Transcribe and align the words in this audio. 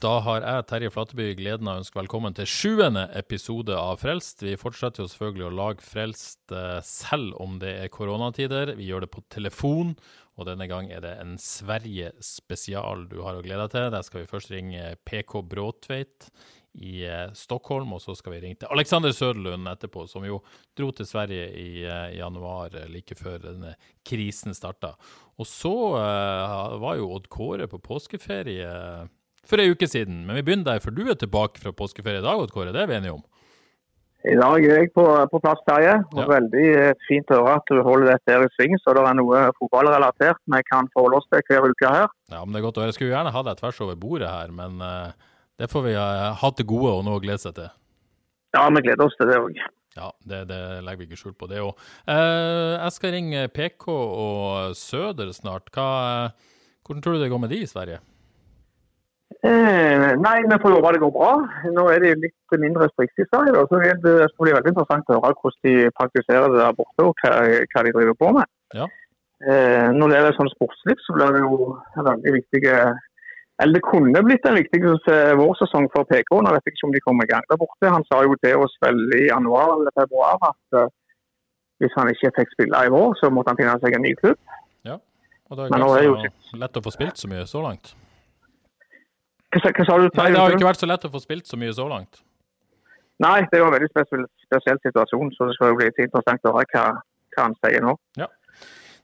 Da 0.00 0.14
har 0.24 0.40
jeg, 0.40 0.64
Terje 0.64 0.90
Flateby, 0.94 1.24
gleden 1.36 1.68
av 1.68 1.76
å 1.76 1.80
ønske 1.82 1.98
velkommen 1.98 2.32
til 2.32 2.46
sjuende 2.48 3.02
episode 3.18 3.74
av 3.76 3.98
Frelst. 4.00 4.40
Vi 4.40 4.54
fortsetter 4.56 5.02
jo 5.02 5.10
selvfølgelig 5.12 5.44
å 5.44 5.50
lage 5.58 5.84
Frelst 5.84 6.54
eh, 6.56 6.78
selv 6.88 7.34
om 7.36 7.58
det 7.60 7.74
er 7.82 7.92
koronatider. 7.92 8.72
Vi 8.78 8.86
gjør 8.88 9.04
det 9.04 9.10
på 9.12 9.20
telefon, 9.28 9.92
og 10.40 10.48
denne 10.48 10.70
gang 10.70 10.88
er 10.88 11.04
det 11.04 11.12
en 11.20 11.34
Sverige-spesial 11.36 13.10
du 13.12 13.18
har 13.26 13.36
å 13.36 13.44
glede 13.44 13.66
deg 13.66 13.74
til. 13.74 13.90
Der 13.92 14.08
skal 14.08 14.22
vi 14.22 14.30
først 14.32 14.54
ringe 14.54 14.94
PK 15.04 15.36
Bråtveit 15.52 16.30
i 16.80 17.04
eh, 17.04 17.36
Stockholm, 17.36 17.92
og 17.92 18.00
så 18.00 18.16
skal 18.16 18.38
vi 18.38 18.42
ringe 18.46 18.62
til 18.64 18.72
Alexander 18.72 19.12
Søderlund 19.12 19.68
etterpå, 19.68 20.08
som 20.08 20.24
jo 20.24 20.40
dro 20.80 20.94
til 20.96 21.12
Sverige 21.12 21.52
i 21.60 21.84
eh, 21.84 22.16
januar, 22.22 22.86
like 22.88 23.20
før 23.20 23.36
denne 23.50 23.76
krisen 24.00 24.56
starta. 24.56 24.96
Og 25.36 25.44
så 25.44 25.76
var 26.00 26.96
jo 26.96 27.12
Odd 27.12 27.28
Kåre 27.28 27.68
på 27.68 27.84
påskeferie 27.84 28.68
for 29.48 29.62
ei 29.62 29.70
uke 29.72 29.88
siden. 29.88 30.24
Men 30.26 30.38
vi 30.38 30.44
begynner 30.46 30.74
der, 30.74 30.84
for 30.84 30.94
du 30.94 31.06
er 31.08 31.18
tilbake 31.18 31.62
fra 31.62 31.72
påskeferie 31.76 32.22
i 32.22 32.26
dag, 32.26 32.42
Kåre. 32.52 32.72
Det 32.74 32.82
er 32.82 32.90
vi 32.90 32.98
enige 32.98 33.16
om? 33.18 33.24
I 34.28 34.34
dag 34.36 34.60
er 34.68 34.82
jeg 34.82 34.90
på, 34.92 35.04
på 35.32 35.38
plass, 35.40 35.60
Terje. 35.64 35.94
Ja. 36.12 36.24
Veldig 36.28 36.64
eh, 36.76 36.90
fint 37.06 37.30
å 37.32 37.38
høre 37.40 37.56
at 37.56 37.70
du 37.72 37.80
holder 37.86 38.10
dette 38.12 38.34
her 38.34 38.44
i 38.44 38.50
sving, 38.52 38.76
så 38.82 38.92
det 38.96 39.04
er 39.08 39.16
noe 39.16 39.46
fotballrelatert 39.56 40.42
vi 40.44 40.60
kan 40.68 40.90
forholde 40.92 41.22
oss 41.22 41.28
til 41.32 41.44
hver 41.48 41.70
uke 41.72 41.88
her. 41.88 42.10
Ja, 42.28 42.42
men 42.44 42.52
det 42.52 42.60
er 42.60 42.66
godt 42.66 42.80
å 42.80 42.84
høre. 42.84 42.92
Jeg 42.92 42.98
skulle 42.98 43.14
gjerne 43.14 43.32
ha 43.32 43.42
deg 43.46 43.62
tvers 43.62 43.80
over 43.86 43.96
bordet 44.02 44.28
her, 44.28 44.52
men 44.52 44.76
eh, 44.84 45.30
det 45.62 45.70
får 45.72 45.86
vi 45.88 45.96
eh, 45.96 46.26
ha 46.42 46.52
til 46.52 46.68
gode 46.68 46.92
og 46.98 47.06
noe 47.08 47.16
å 47.16 47.24
glede 47.24 47.40
seg 47.40 47.56
til. 47.56 47.72
Ja, 48.52 48.66
vi 48.68 48.84
gleder 48.84 49.06
oss 49.06 49.16
til 49.16 49.30
det 49.30 49.40
òg. 49.40 49.64
Ja, 49.96 50.12
det, 50.28 50.44
det 50.52 50.60
legger 50.84 51.00
vi 51.00 51.08
ikke 51.08 51.22
skjul 51.22 51.38
på, 51.38 51.48
det 51.50 51.64
òg. 51.64 51.80
Jeg 52.06 52.94
skal 52.94 53.14
ringe 53.14 53.48
PK 53.50 53.88
og 53.90 54.76
Søder 54.78 55.32
snart. 55.34 55.72
Hva, 55.74 55.88
hvordan 56.84 57.02
tror 57.02 57.16
du 57.16 57.24
det 57.24 57.32
går 57.32 57.42
med 57.42 57.54
de 57.54 57.64
i 57.64 57.70
Sverige? 57.70 58.02
Eh, 59.40 60.08
nei, 60.20 60.38
vi 60.44 60.58
får 60.60 60.74
håpe 60.76 60.92
det 60.92 61.02
går 61.02 61.12
bra. 61.14 61.32
Nå 61.72 61.86
er 61.88 62.02
det 62.04 62.16
litt 62.20 62.56
mindre 62.60 62.90
strikt 62.92 63.22
i 63.22 63.28
Sverige. 63.28 63.66
så 63.68 63.80
det 63.80 63.94
det 64.04 64.30
skal 64.32 64.46
bli 64.46 64.56
veldig 64.56 64.72
interessant 64.74 65.12
å 65.12 65.20
høre 65.20 65.38
hvordan 65.40 65.62
de 65.68 65.92
praktiserer 65.96 66.48
det 66.52 66.60
der 66.60 66.76
borte, 66.76 67.06
og 67.06 67.14
hva, 67.22 67.36
hva 67.72 67.84
de 67.86 67.94
driver 67.96 68.18
på 68.20 68.32
med. 68.36 68.50
Ja. 68.76 68.88
Eh, 69.40 69.88
når 69.96 70.12
det 70.12 70.18
er 70.20 70.36
sånn 70.36 70.52
sportsliv, 70.52 71.00
så 71.06 71.16
blir 71.16 71.32
det 71.32 71.44
jo 71.46 71.72
veldig 71.96 72.36
viktig 72.36 72.66
eller 73.60 73.76
det 73.76 73.84
kunne 73.84 74.22
blitt 74.24 74.46
en 74.48 74.56
viktig 74.56 74.80
eh, 74.88 75.34
vårsesong 75.36 75.90
for 75.92 76.08
PK. 76.08 76.30
Nå 76.32 76.52
vet 76.54 76.64
jeg 76.64 76.76
ikke 76.76 76.86
om 76.88 76.94
de 76.94 77.02
kommer 77.04 77.26
i 77.26 77.30
gang 77.32 77.44
der 77.50 77.60
borte. 77.60 77.92
Han 77.92 78.06
sa 78.08 78.22
jo 78.24 78.38
til 78.40 78.64
oss 78.64 78.76
vel 78.84 79.02
i 79.18 79.26
januar 79.26 79.74
eller 79.74 79.92
februar 79.98 80.40
at 80.48 80.78
uh, 80.80 80.86
hvis 81.80 81.92
han 81.98 82.08
ikke 82.12 82.32
fikk 82.38 82.54
spille 82.54 82.80
i 82.86 82.92
vår, 82.92 83.12
så 83.20 83.28
måtte 83.32 83.52
han 83.52 83.60
finne 83.60 83.76
seg 83.82 83.96
en 83.96 84.04
ny 84.06 84.14
klubb. 84.16 84.40
Ja, 84.88 84.96
Og 85.50 85.60
det 85.60 85.68
er 85.68 86.08
ikke 86.08 86.32
så 86.48 86.62
lett 86.62 86.80
å 86.80 86.84
få 86.86 86.94
spilt 86.94 87.20
så 87.20 87.28
mye 87.28 87.44
så 87.48 87.60
langt. 87.64 87.92
Hva, 89.50 89.62
sa- 89.62 89.72
hva 89.74 89.86
sa 89.86 89.98
du? 89.98 90.08
Nei, 90.14 90.30
det 90.30 90.40
har 90.40 90.56
ikke 90.56 90.68
vært 90.68 90.82
så 90.82 90.88
lett 90.90 91.06
å 91.06 91.12
få 91.12 91.22
spilt 91.22 91.48
så 91.50 91.58
mye 91.58 91.74
så 91.74 91.86
langt. 91.90 92.22
Nei, 93.20 93.40
det 93.50 93.58
er 93.58 93.64
jo 93.64 93.68
en 93.68 93.74
veldig 93.74 93.90
spesiell, 93.90 94.26
spesiell 94.46 94.78
situasjon, 94.80 95.32
så 95.36 95.50
det 95.50 95.56
skal 95.58 95.72
jo 95.72 95.80
bli 95.80 95.90
interessant 95.90 96.46
å 96.48 96.54
høre 96.56 96.70
hva, 96.72 96.84
hva 97.34 97.48
han 97.48 97.56
sier 97.60 97.84
nå. 97.84 97.96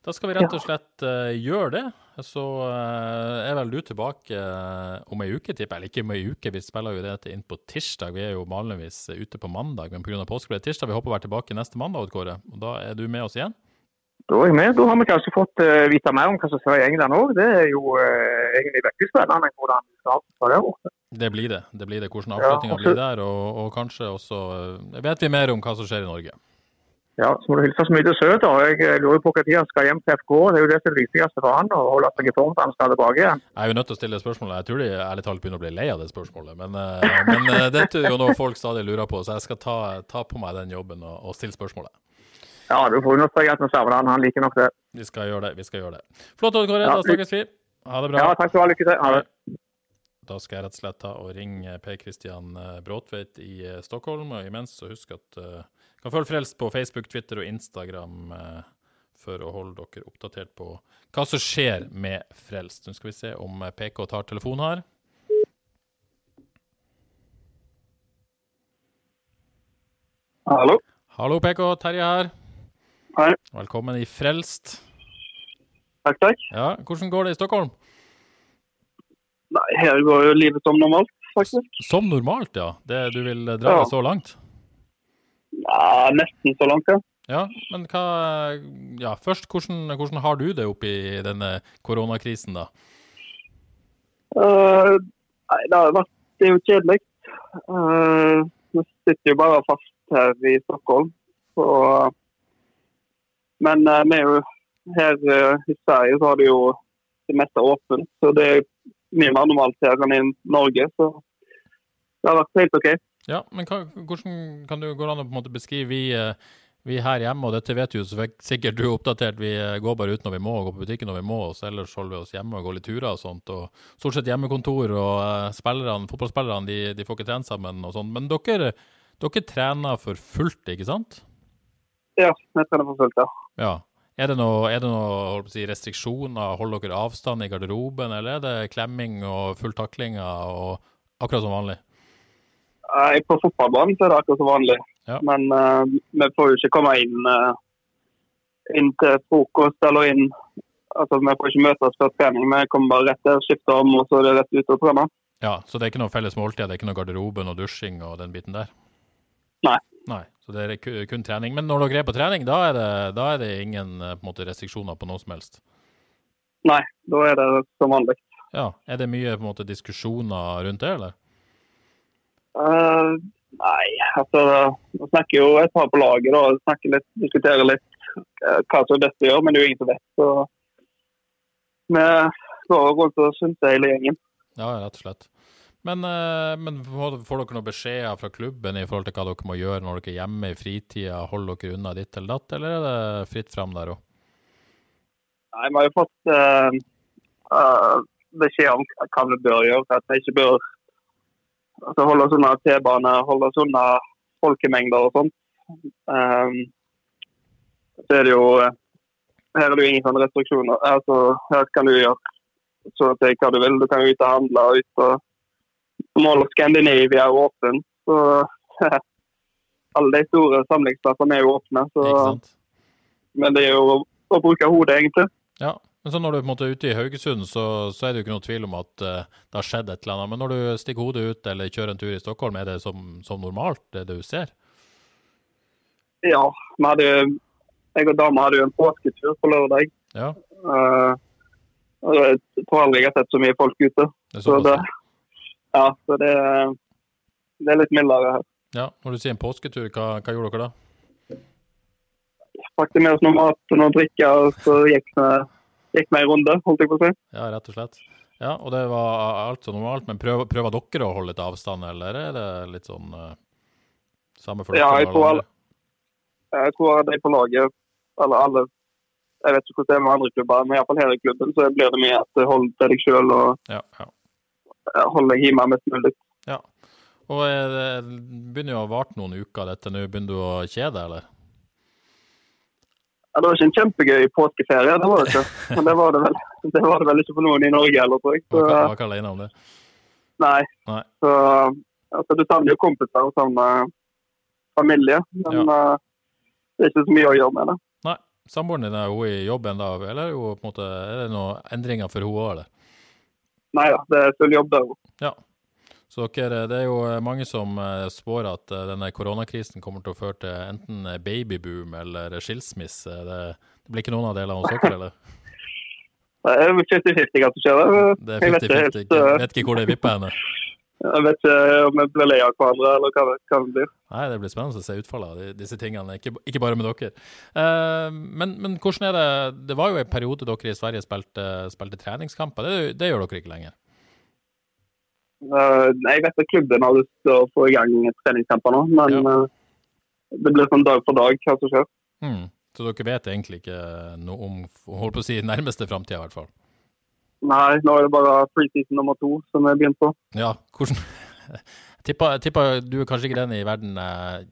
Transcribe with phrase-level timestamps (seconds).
[0.07, 1.85] Da skal vi rett og slett uh, gjøre det.
[2.23, 5.81] Så uh, er vel du tilbake uh, om ei uke, tipper jeg.
[5.81, 8.15] Eller ikke om ei uke, vi spiller jo det inn på tirsdag.
[8.15, 10.23] Vi er jo vanligvis ute på mandag, men pga.
[10.31, 10.93] påske blir det tirsdag.
[10.93, 12.39] Vi håper å være tilbake neste mandag, Odd Kåre.
[12.55, 13.57] Og da er du med oss igjen.
[14.27, 14.73] Da er jeg med.
[14.75, 17.35] Da har vi kanskje fått eh, vite mer om hva som skjer i England òg.
[17.39, 20.91] Det er jo eh, egentlig veldig spennende hvordan vi skal borte.
[21.23, 21.61] Det blir det.
[21.71, 22.11] Det blir det.
[22.11, 25.77] Hvordan avslutninga ja, blir der, og, og kanskje også eh, vet vi mer om hva
[25.79, 26.35] som skjer i Norge.
[27.17, 28.65] Ja, Så må du hilse så mye til Søder.
[28.67, 30.33] Jeg lurer på når han skal hjem til FK.
[30.53, 32.51] Det er jo det som er det viktigste for han, å holde seg i form
[32.53, 33.45] til han skal tilbake igjen.
[33.47, 34.57] Jeg er jo nødt til å stille spørsmålet.
[34.59, 36.59] Jeg tror de ærlig talt begynner å bli lei av det spørsmålet.
[36.61, 36.77] Men,
[37.31, 37.49] men
[37.79, 39.79] dette er jo noe folk stadig lurer på, så jeg skal ta,
[40.11, 41.95] ta på meg den jobben og, og stille spørsmålet.
[42.69, 44.11] Ja, du får understreke at vi savner han.
[44.11, 44.71] Han liker nok det.
[44.97, 45.55] Vi skal gjøre det.
[45.61, 46.25] vi skal gjøre det.
[46.41, 46.83] Flott, Odd Kåre.
[46.83, 47.45] Ja, Da snakkes vi.
[47.87, 48.23] Ha det bra.
[48.25, 48.69] Ja, takk skal du ha.
[48.73, 48.99] Lykke til.
[49.03, 49.59] Ha det.
[50.27, 53.83] Da skal jeg rett og slett ta og ringe Per Kristian eh, Bråtveit i eh,
[53.87, 54.33] Stockholm.
[54.35, 55.63] Og imens så husk at uh,
[56.03, 58.65] kan følge Frelst på Facebook, Twitter og Instagram uh,
[59.17, 60.73] for å holde dere oppdatert på
[61.15, 62.89] hva som skjer med Frelst.
[62.89, 64.85] Nå skal vi se om PK tar telefonen her.
[70.47, 70.77] Hallo.
[71.19, 71.63] Hallo, PK.
[71.83, 72.35] Terje her.
[73.17, 73.33] Hei.
[73.57, 74.77] Velkommen i Frelst.
[76.07, 76.43] Takk, takk.
[76.53, 77.71] Ja, Hvordan går det i Stockholm?
[79.57, 81.81] Nei, her går jo livet som normalt, faktisk.
[81.89, 82.75] Som normalt, ja.
[82.87, 83.85] Det, du vil dra Ja.
[83.89, 84.35] så langt?
[85.57, 86.99] Ja, nesten så langt, ja.
[87.29, 88.03] Ja, men hva
[89.01, 92.69] Ja, først, hvordan, hvordan har du det oppi denne koronakrisen, da?
[94.37, 94.99] Uh,
[95.51, 97.01] nei, det har vært Det er jo kjedelig.
[97.67, 98.45] Uh,
[98.77, 101.11] vi sitter jo bare fast her i Stockholm.
[101.57, 102.13] Så,
[103.65, 104.41] men eh, vi er jo
[104.97, 106.61] her eh, i Sverige så har det jo
[107.27, 108.11] det meste åpent.
[108.23, 108.67] Så det er
[109.17, 110.21] mye mer normalt her enn i
[110.57, 110.87] Norge.
[110.95, 111.11] Så
[112.23, 112.89] det har vært helt OK.
[113.27, 114.39] Ja, men hva, hvordan
[114.69, 116.35] kan du gå an å på en måte beskrive vi, eh,
[116.87, 119.79] vi her hjemme, og dette vet du jo så sikkert du er oppdatert, vi eh,
[119.83, 121.67] går bare ut når vi må, og går på butikken når vi må, og så
[121.67, 124.95] ellers holder vi oss hjemme og går litt turer og sånt, og stort sett hjemmekontor,
[124.95, 128.71] og eh, spillerne, fotballspillerne, de, de får ikke trene sammen og sånn, men dere,
[129.23, 131.19] dere trener for fullt, ikke sant?
[132.21, 133.27] Ja, vi trener for fullt, ja.
[133.61, 133.75] Ja.
[134.17, 135.01] Er det noe, er noe
[135.37, 140.17] å si, restriksjoner, holder dere avstand i garderoben, eller er det klemming og full takling
[140.17, 140.79] og
[141.21, 141.77] akkurat som vanlig?
[142.95, 144.79] Nei, På fotballbanen så er det akkurat som vanlig.
[145.07, 145.21] Ja.
[145.27, 147.53] Men uh, vi får jo ikke komme inn, uh,
[148.79, 150.29] inn til frokost eller inn
[150.97, 152.47] Altså, Vi får ikke møtes før trening.
[152.49, 155.03] Vi kommer bare rett der, skifter om, og så er det rett ut og trene.
[155.45, 157.99] Ja, Så det er ikke noe felles måltid, det er ikke noe garderoben og dusjing
[158.01, 158.71] og den biten der?
[159.67, 159.77] Nei.
[160.07, 161.55] Nei, Så det er kun trening.
[161.57, 164.29] Men når dere er på trening, da er det, da er det ingen eh, på
[164.29, 165.59] måte, restriksjoner på noe som helst?
[166.67, 167.47] Nei, da er det
[167.81, 168.15] som vanlig.
[168.55, 171.17] Ja, Er det mye på en måte, diskusjoner rundt det, eller?
[172.57, 173.19] Uh,
[173.61, 173.87] nei,
[174.17, 174.43] altså
[174.95, 177.85] Vi snakker jo et par på laget da, snakker litt, diskuterer litt
[178.17, 180.05] eh, hva som er best å gjøre, men det er jo ingen som vet.
[180.17, 180.29] Så
[181.93, 182.07] vi
[182.73, 184.17] går rundt og synser hele gjengen.
[184.57, 185.29] Ja, rett og slett.
[185.87, 189.57] Men, eh, men får dere noen beskjeder fra klubben i forhold til hva dere må
[189.59, 191.21] gjøre når dere er hjemme i fritida?
[191.31, 194.01] Holder dere unna ditt eller datt, eller er det fritt fram der òg?
[195.57, 196.79] Nei, Vi har jo fått uh,
[197.55, 197.99] uh,
[198.43, 198.83] beskjed om
[199.15, 199.85] hva vi bør gjøre.
[199.97, 203.85] At vi ikke bør altså, holde oss unna T-bane, holde oss unna
[204.45, 205.37] folkemengder og sånt.
[206.11, 206.59] Um,
[208.07, 208.43] så er det jo
[209.57, 210.83] Her er det jo ingen sånne restriksjoner.
[210.85, 211.15] Altså,
[211.49, 212.35] her kan du gjøre
[212.99, 213.79] så å hva du vil.
[213.81, 214.67] Du kan jo ut og handle.
[214.77, 215.23] ut og
[216.23, 217.83] Mall of Scandinavia er åpen.
[218.05, 218.19] Så
[219.99, 221.87] alle de store samlingsplassene er jo åpne.
[221.93, 222.07] Så,
[223.41, 224.03] men det er jo
[224.33, 225.29] å bruke hodet, egentlig.
[225.63, 225.77] Ja.
[226.07, 228.21] Men så når du på en måte er ute i Haugesund, så, så er det
[228.21, 230.31] jo ikke noe tvil om at uh, det har skjedd et eller annet.
[230.31, 233.17] Men når du stikker hodet ut eller kjører en tur i Stockholm, er det som,
[233.27, 234.53] som normalt, det du ser?
[236.23, 236.45] Ja,
[236.79, 237.09] vi hadde,
[237.99, 239.91] jeg og dama hadde jo en påsketur på lørdag.
[240.15, 240.31] Ja,
[240.67, 241.13] Uh,
[242.07, 244.07] jeg tror aldri jeg har sett så mye folk ute.
[244.33, 244.77] det så, Så det.
[245.75, 246.33] Ja, så det,
[247.59, 248.45] det er litt mildere her.
[248.77, 250.73] Ja, når du sier en påsketur, hva, hva gjorde dere da?
[252.77, 255.31] Pakket med oss noe mat og noe drikke, og så gikk vi,
[256.01, 257.11] gikk vi en runde, holdt jeg på å si.
[257.37, 258.01] Ja, rett og slett.
[258.37, 261.87] Ja, og det var alt så normalt, men prøver, prøver dere å holde litt avstand,
[261.89, 263.33] eller er det litt sånn uh,
[264.37, 264.85] samme for dere?
[264.85, 265.47] Ja, jeg tror alle?
[266.57, 267.73] Jeg tror de på laget,
[268.23, 268.67] eller alle
[269.45, 271.67] Jeg vet ikke hvordan det er med andre klubber, men iallfall her i klubben så
[271.75, 274.07] blir det mye at hold til deg sjøl og Ja, ja.
[274.95, 276.13] Eh, hold deg hjemme mest mulig.
[276.51, 276.61] ja.
[277.27, 277.87] Og er det
[278.55, 280.05] begynner jo å ha vart noen uker, dette nå.
[280.07, 281.25] Begynner du å kjede deg, eller?
[283.35, 285.43] Ja, det var ikke en kjempegøy påskeferie, det var det ikke.
[285.77, 286.37] Men det var det vel,
[286.77, 288.45] det var det vel ikke for noen i Norge heller, tror jeg.
[288.47, 289.49] Du var ikke- var ikke alene om det?
[290.39, 290.63] nei.
[290.87, 291.03] Nei.
[291.25, 291.33] Så
[292.15, 293.91] altså, du savner jo kompiser og savner
[294.79, 295.97] familie, men eh,
[296.79, 297.77] det er ikke så mye å gjøre med det.
[298.07, 298.17] Nei.
[298.49, 301.31] Samboeren din er hun i jobb ennå, eller er, hun på en måte, er det
[301.35, 302.67] noen endringer for henne òg, eller?
[303.77, 304.97] Nei da, det er full jobb der òg.
[305.25, 305.35] Ja.
[306.17, 310.15] Så dere, det er jo mange som eh, spår at eh, denne koronakrisen kommer til
[310.15, 313.11] å føre til enten babyboom eller skilsmisse.
[313.27, 313.41] Det,
[313.85, 315.43] det blir ikke noen av delene hos dere, eller?
[316.47, 317.57] Det er 50-50 at
[318.23, 318.65] det er 50-50.
[318.67, 320.31] ikke helt, Ikke, eh, vet ikke hvor det vipper henne.
[321.05, 321.57] Jeg vet ikke
[321.91, 323.89] om vi blir lei av hverandre eller hva det, hva det blir.
[324.15, 327.11] Nei, det blir spennende å se utfallet av disse tingene, ikke, ikke bare med dere.
[327.53, 329.27] Uh, men, men hvordan er det
[329.69, 332.65] Det var jo en periode dere i Sverige spilte, spilte treningskamper.
[332.65, 333.77] Det, det gjør dere ikke lenger?
[335.45, 337.93] Uh, jeg vet at klubben har lyst til å få i gang
[338.25, 339.39] treningskamper nå, men Ja.
[339.45, 339.55] uh,
[340.33, 341.85] det blir sånn dag for dag hva som skjer.
[342.25, 342.47] Mm.
[342.77, 343.83] Så dere vet egentlig ikke
[344.21, 344.57] noe om
[345.01, 346.49] holdt på å si, nærmeste framtida, i hvert fall?
[347.45, 350.41] Nei, nå er det bare preseason nummer to som jeg begynte begynt på.
[350.41, 350.97] Ja, hvordan
[352.07, 354.47] tippa, tippa du er kanskje ikke den i verden eh,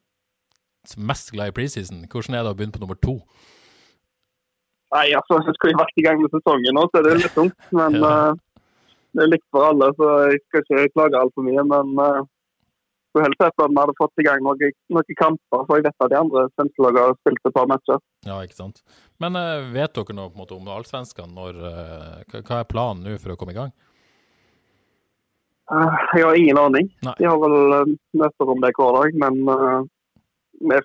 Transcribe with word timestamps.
som 0.89 1.07
mest 1.09 1.33
glad 1.33 1.53
i 1.53 1.57
preseason. 1.57 2.05
Hvordan 2.13 2.37
er 2.37 2.45
det 2.45 2.53
å 2.53 2.59
begynne 2.59 2.77
på 2.77 2.83
nummer 2.83 2.99
to? 3.01 3.19
Nei, 4.95 5.09
altså, 5.17 5.41
jeg 5.43 5.57
skulle 5.57 5.81
vært 5.81 5.99
i 5.99 6.05
gang 6.07 6.21
med 6.23 6.31
sesongen 6.35 6.77
nå, 6.77 6.85
så 6.93 7.03
det 7.03 7.15
er 7.15 7.23
litt 7.25 7.35
tungt. 7.35 7.57
Men 7.75 7.97
Ja. 7.99 8.11
uh, 8.31 8.61
det 9.15 9.25
er 9.25 9.31
likt 9.33 9.47
for 9.51 9.67
alle, 9.67 9.89
så 9.99 10.11
jeg 10.29 10.43
skal 10.45 10.63
ikke 10.63 10.93
klage 10.95 11.19
altfor 11.19 11.47
mye. 11.47 11.65
Men 11.67 11.99
uh, 11.99 12.21
skulle 13.14 13.28
helst 13.28 13.43
sett 13.43 13.62
at 13.62 13.70
vi 13.70 13.78
hadde 13.78 13.94
fått 13.99 14.19
i 14.19 14.26
gang 14.26 14.43
noen, 14.43 14.72
noen 14.90 15.16
kamper, 15.21 15.64
for 15.68 15.78
jeg 15.78 15.87
vet 15.87 16.02
at 16.02 16.11
de 16.11 16.18
andre 16.18 16.44
svenske 16.56 16.83
lagene 16.83 17.04
har 17.06 17.18
spilt 17.21 17.47
et 17.47 17.54
par 17.54 17.68
matcher. 17.71 18.00
Ja, 18.26 18.38
ikke 18.42 18.59
sant. 18.59 18.80
Men 19.23 19.38
eh, 19.38 19.68
vet 19.75 19.94
dere 19.94 20.16
noe 20.18 20.33
på 20.33 20.35
en 20.35 20.42
måte 20.42 20.56
om 20.56 20.71
allsvenskene? 20.75 21.47
Eh, 21.54 22.40
hva, 22.40 22.59
er 22.59 22.71
planen 22.71 23.06
nå 23.06 23.14
for 23.23 23.35
å 23.35 23.38
komme 23.38 23.54
i 23.54 23.59
gang? 23.61 23.71
Eh, 25.71 26.00
jeg 26.18 26.26
har 26.26 26.40
ingen 26.40 26.61
aning. 26.64 26.90
Nei. 27.06 27.14
De 27.21 27.30
har 27.30 27.38
vel 27.44 27.94
møter 28.18 28.52
om 28.56 28.66
det 28.66 28.75
hver 28.80 28.99
dag, 28.99 29.23
men 29.23 29.40
vi, 30.73 30.83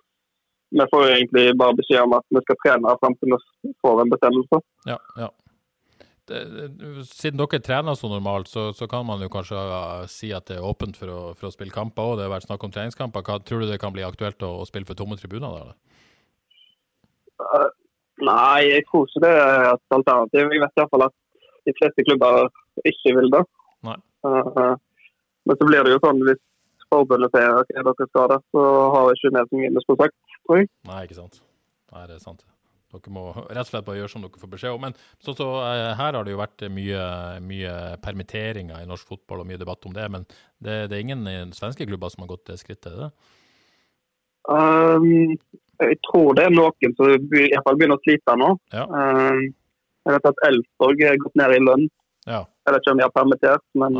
vi 0.77 0.89
får 0.93 1.09
egentlig 1.15 1.57
bare 1.57 1.77
beskjed 1.81 2.05
om 2.05 2.17
at 2.19 2.29
vi 2.29 2.45
skal 2.45 2.61
trene 2.61 2.97
fram 3.01 3.17
til 3.17 3.37
vi 3.65 3.73
får 3.81 4.03
en 4.03 4.13
bestemmelse. 4.13 4.61
Ja, 4.91 5.01
ja. 5.17 5.33
Det- 6.29 7.05
siden 7.09 7.39
dere 7.41 7.59
trener 7.65 7.97
så 7.97 8.09
normalt, 8.11 8.47
så, 8.51 8.69
så 8.77 8.87
kan 8.89 9.05
man 9.07 9.21
jo 9.23 9.29
kanskje 9.33 9.57
eh, 9.57 10.05
si 10.11 10.31
at 10.35 10.45
det 10.49 10.59
er 10.59 10.67
åpent 10.67 10.97
for 10.99 11.13
å, 11.13 11.19
for 11.39 11.49
å 11.49 11.53
spille 11.53 11.73
kamper 11.73 12.11
òg. 12.11 12.17
Det 12.19 12.27
har 12.27 12.35
vært 12.35 12.47
snakk 12.47 12.65
om 12.67 12.73
treningskamper. 12.75 13.25
Hva, 13.25 13.39
tror 13.43 13.63
du 13.63 13.69
det 13.71 13.79
kan 13.81 13.95
bli 13.95 14.05
aktuelt 14.05 14.45
å, 14.45 14.59
å 14.61 14.67
spille 14.69 14.87
for 14.89 14.99
tomme 14.99 15.17
tribuner? 15.19 15.71
da? 15.71 15.95
Eh, 17.45 17.69
nei, 18.27 18.67
jeg 18.67 18.85
tror 18.89 19.07
ikke 19.07 19.23
det 19.25 19.33
er 19.39 19.71
et 19.71 19.97
alternativ. 19.97 20.45
Jeg 20.45 20.63
vet 20.65 20.77
i 20.77 20.83
hvert 20.83 20.93
fall 20.93 21.07
at 21.07 21.17
de 21.67 21.75
fleste 21.79 22.05
klubber 22.07 22.51
ikke 22.87 23.15
vil 23.17 23.33
det. 23.33 23.43
Nei. 23.87 23.97
uh, 24.27 24.75
men 25.47 25.57
så 25.57 25.67
blir 25.67 25.85
det 25.85 25.95
jo 25.95 26.01
sånn 26.03 26.21
hvis 26.27 26.41
forbundet 26.91 27.33
sier 27.33 27.59
at 27.61 27.69
dere 27.73 28.07
skal 28.09 28.31
det, 28.33 28.39
så 28.53 28.63
har 28.95 29.11
ikke 29.13 29.31
vi 29.51 29.61
mye 29.63 29.73
med 29.75 29.85
sagt, 29.89 30.15
tror 30.45 30.61
jeg. 30.61 30.69
Nei, 30.89 31.03
ikke 31.05 31.19
sant. 31.19 31.41
Nei, 31.93 32.05
det 32.09 32.17
er 32.17 32.23
sant. 32.23 32.45
Dere 32.89 33.13
må 33.13 33.23
rett 33.37 33.61
og 33.61 33.69
slett 33.69 33.85
bare 33.85 33.99
gjøre 33.99 34.11
som 34.11 34.23
dere 34.23 34.41
får 34.41 34.51
beskjed 34.53 34.75
om. 34.75 34.85
Men 34.87 34.95
så, 35.21 35.35
så, 35.37 35.47
eh, 35.67 35.91
her 35.99 36.15
har 36.17 36.25
det 36.25 36.33
jo 36.33 36.41
vært 36.41 36.65
mye, 36.73 37.03
mye 37.45 37.73
permitteringer 38.03 38.81
i 38.81 38.89
norsk 38.89 39.11
fotball 39.11 39.43
og 39.43 39.49
mye 39.49 39.61
debatt 39.61 39.85
om 39.85 39.93
det. 39.95 40.07
Men 40.11 40.25
det, 40.57 40.87
det 40.89 40.97
er 40.97 41.03
ingen 41.05 41.27
i 41.29 41.37
svenske 41.57 41.87
klubber 41.89 42.13
som 42.13 42.25
har 42.25 42.33
gått 42.33 42.47
det 42.49 42.57
skrittet? 42.61 42.97
det? 42.97 43.11
Um, 44.49 45.35
jeg 45.79 45.99
tror 46.09 46.33
det 46.35 46.47
er 46.47 46.55
noen 46.55 46.95
som 46.97 47.11
i 47.13 47.19
hvert 47.45 47.65
fall 47.67 47.77
begynner 47.77 47.99
å 47.99 48.05
slite 48.05 48.37
nå. 48.39 48.49
Ja. 48.73 48.85
Um, 48.89 49.43
jeg 50.07 50.15
vet 50.15 50.29
at 50.31 50.41
Elfsborg 50.47 51.03
har 51.05 51.21
gått 51.21 51.37
ned 51.37 51.53
i 51.53 51.61
lønn. 51.61 51.85
Ja. 52.25 52.41
Jeg 52.65 52.73
vet 52.73 52.81
ikke 52.81 52.95
om 52.95 52.99
de 52.99 53.05
har 53.05 53.13
permittert, 53.13 53.65
men 53.77 53.99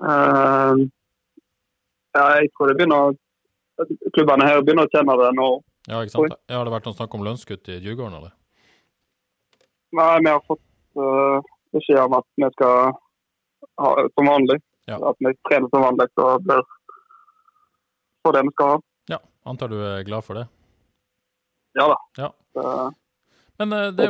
um, 0.00 0.80
ja, 2.14 2.24
jeg 2.38 2.50
tror 2.54 2.70
det 2.70 2.78
begynner 2.78 3.14
klubbene 4.14 4.46
her 4.46 4.62
begynner 4.62 4.86
å 4.86 4.92
kjenne 4.92 5.16
det 5.20 5.30
nå. 5.38 5.48
Ja, 5.88 6.00
ikke 6.00 6.14
sant? 6.14 6.36
Ja, 6.48 6.58
har 6.58 6.66
det 6.66 6.72
vært 6.72 6.86
noe 6.88 6.96
snakk 6.96 7.14
om 7.16 7.24
lønnskutt 7.26 7.68
i 7.68 7.80
Djurgården, 7.84 8.16
eller? 8.20 8.32
Nei, 9.94 10.12
vi 10.24 10.30
har 10.32 10.40
fått 10.48 10.62
uh, 10.98 11.44
beskjed 11.76 12.00
om 12.02 12.16
at 12.18 12.26
vi 12.40 12.48
skal 12.56 12.94
ha 13.82 13.90
som 14.14 14.30
vanlig. 14.30 14.58
Ja. 14.88 14.98
At 15.10 15.20
vi 15.20 15.32
trener 15.48 15.70
som 15.72 15.84
vanlig 15.84 16.08
og 16.20 16.44
bør 16.48 16.64
få 18.24 18.32
det 18.36 18.44
vi 18.48 18.54
skal 18.56 18.74
ha. 18.74 18.82
Ja, 19.14 19.20
antar 19.48 19.72
du 19.72 19.78
er 19.80 20.04
glad 20.08 20.26
for 20.26 20.40
det? 20.40 20.46
Ja 21.78 21.88
da. 21.90 21.98
Ja. 22.18 22.30
Så, 22.54 22.92
Men 23.58 23.72
eh, 23.72 23.90
det 23.96 24.08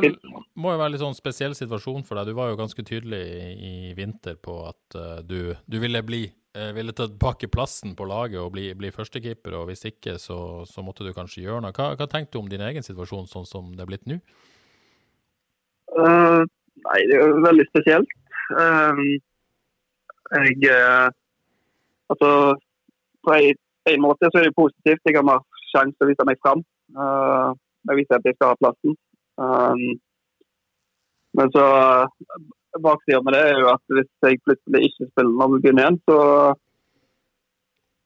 må 0.54 0.74
jo 0.74 0.80
være 0.80 0.94
litt 0.94 1.02
sånn 1.02 1.16
spesiell 1.16 1.54
situasjon 1.56 2.04
for 2.06 2.18
deg. 2.18 2.30
Du 2.30 2.38
var 2.38 2.50
jo 2.50 2.58
ganske 2.60 2.84
tydelig 2.86 3.22
i, 3.24 3.70
i 3.90 3.92
vinter 3.96 4.38
på 4.40 4.60
at 4.68 4.98
uh, 4.98 5.20
du, 5.24 5.54
du 5.66 5.78
ville 5.82 6.02
bli 6.06 6.26
ville 6.54 6.92
tatt 6.94 7.10
tilbake 7.10 7.48
plassen 7.50 7.96
på 7.98 8.06
laget 8.06 8.38
og 8.38 8.52
bli, 8.54 8.68
bli 8.78 8.90
førstekeeper, 8.94 9.56
og 9.58 9.68
hvis 9.70 9.84
ikke, 9.90 10.16
så, 10.22 10.38
så 10.68 10.84
måtte 10.86 11.06
du 11.06 11.10
kanskje 11.16 11.42
gjøre 11.42 11.64
noe. 11.64 11.74
Hva, 11.74 11.92
hva 11.98 12.06
tenkte 12.10 12.36
du 12.36 12.42
om 12.44 12.50
din 12.50 12.62
egen 12.62 12.86
situasjon 12.86 13.26
sånn 13.30 13.48
som 13.48 13.72
det 13.74 13.82
er 13.82 13.90
blitt 13.90 14.06
nå? 14.06 14.20
Uh, 15.94 16.46
nei, 16.86 17.00
det 17.10 17.18
er 17.18 17.34
veldig 17.42 17.66
spesielt. 17.72 18.14
Uh, 18.54 19.02
jeg 20.34 20.70
uh, 20.70 21.10
Altså, 22.12 22.28
på 23.24 23.32
en, 23.32 23.60
en 23.88 24.02
måte 24.04 24.28
så 24.28 24.38
er 24.38 24.44
det 24.46 24.58
positivt. 24.58 25.00
Jeg 25.08 25.16
har 25.16 25.24
mer 25.26 25.40
sjanse 25.72 25.96
til 25.96 26.04
å 26.04 26.10
vise 26.10 26.26
meg 26.28 26.36
fram. 26.44 26.60
Jeg 27.88 27.96
viser 27.96 28.18
at 28.18 28.26
jeg 28.28 28.36
skal 28.36 28.52
ha 28.52 28.58
plassen. 28.60 28.92
Men 31.40 31.52
så 31.54 31.64
baksida 32.82 33.20
med 33.22 33.36
det 33.36 33.42
er 33.50 33.60
jo 33.62 33.70
at 33.72 33.94
hvis 33.96 34.10
jeg 34.26 34.40
plutselig 34.46 34.88
ikke 34.88 35.08
spiller 35.10 35.38
når 35.38 35.52
vi 35.52 35.60
begynner 35.62 35.84
igjen, 35.84 36.00
så, 36.08 36.18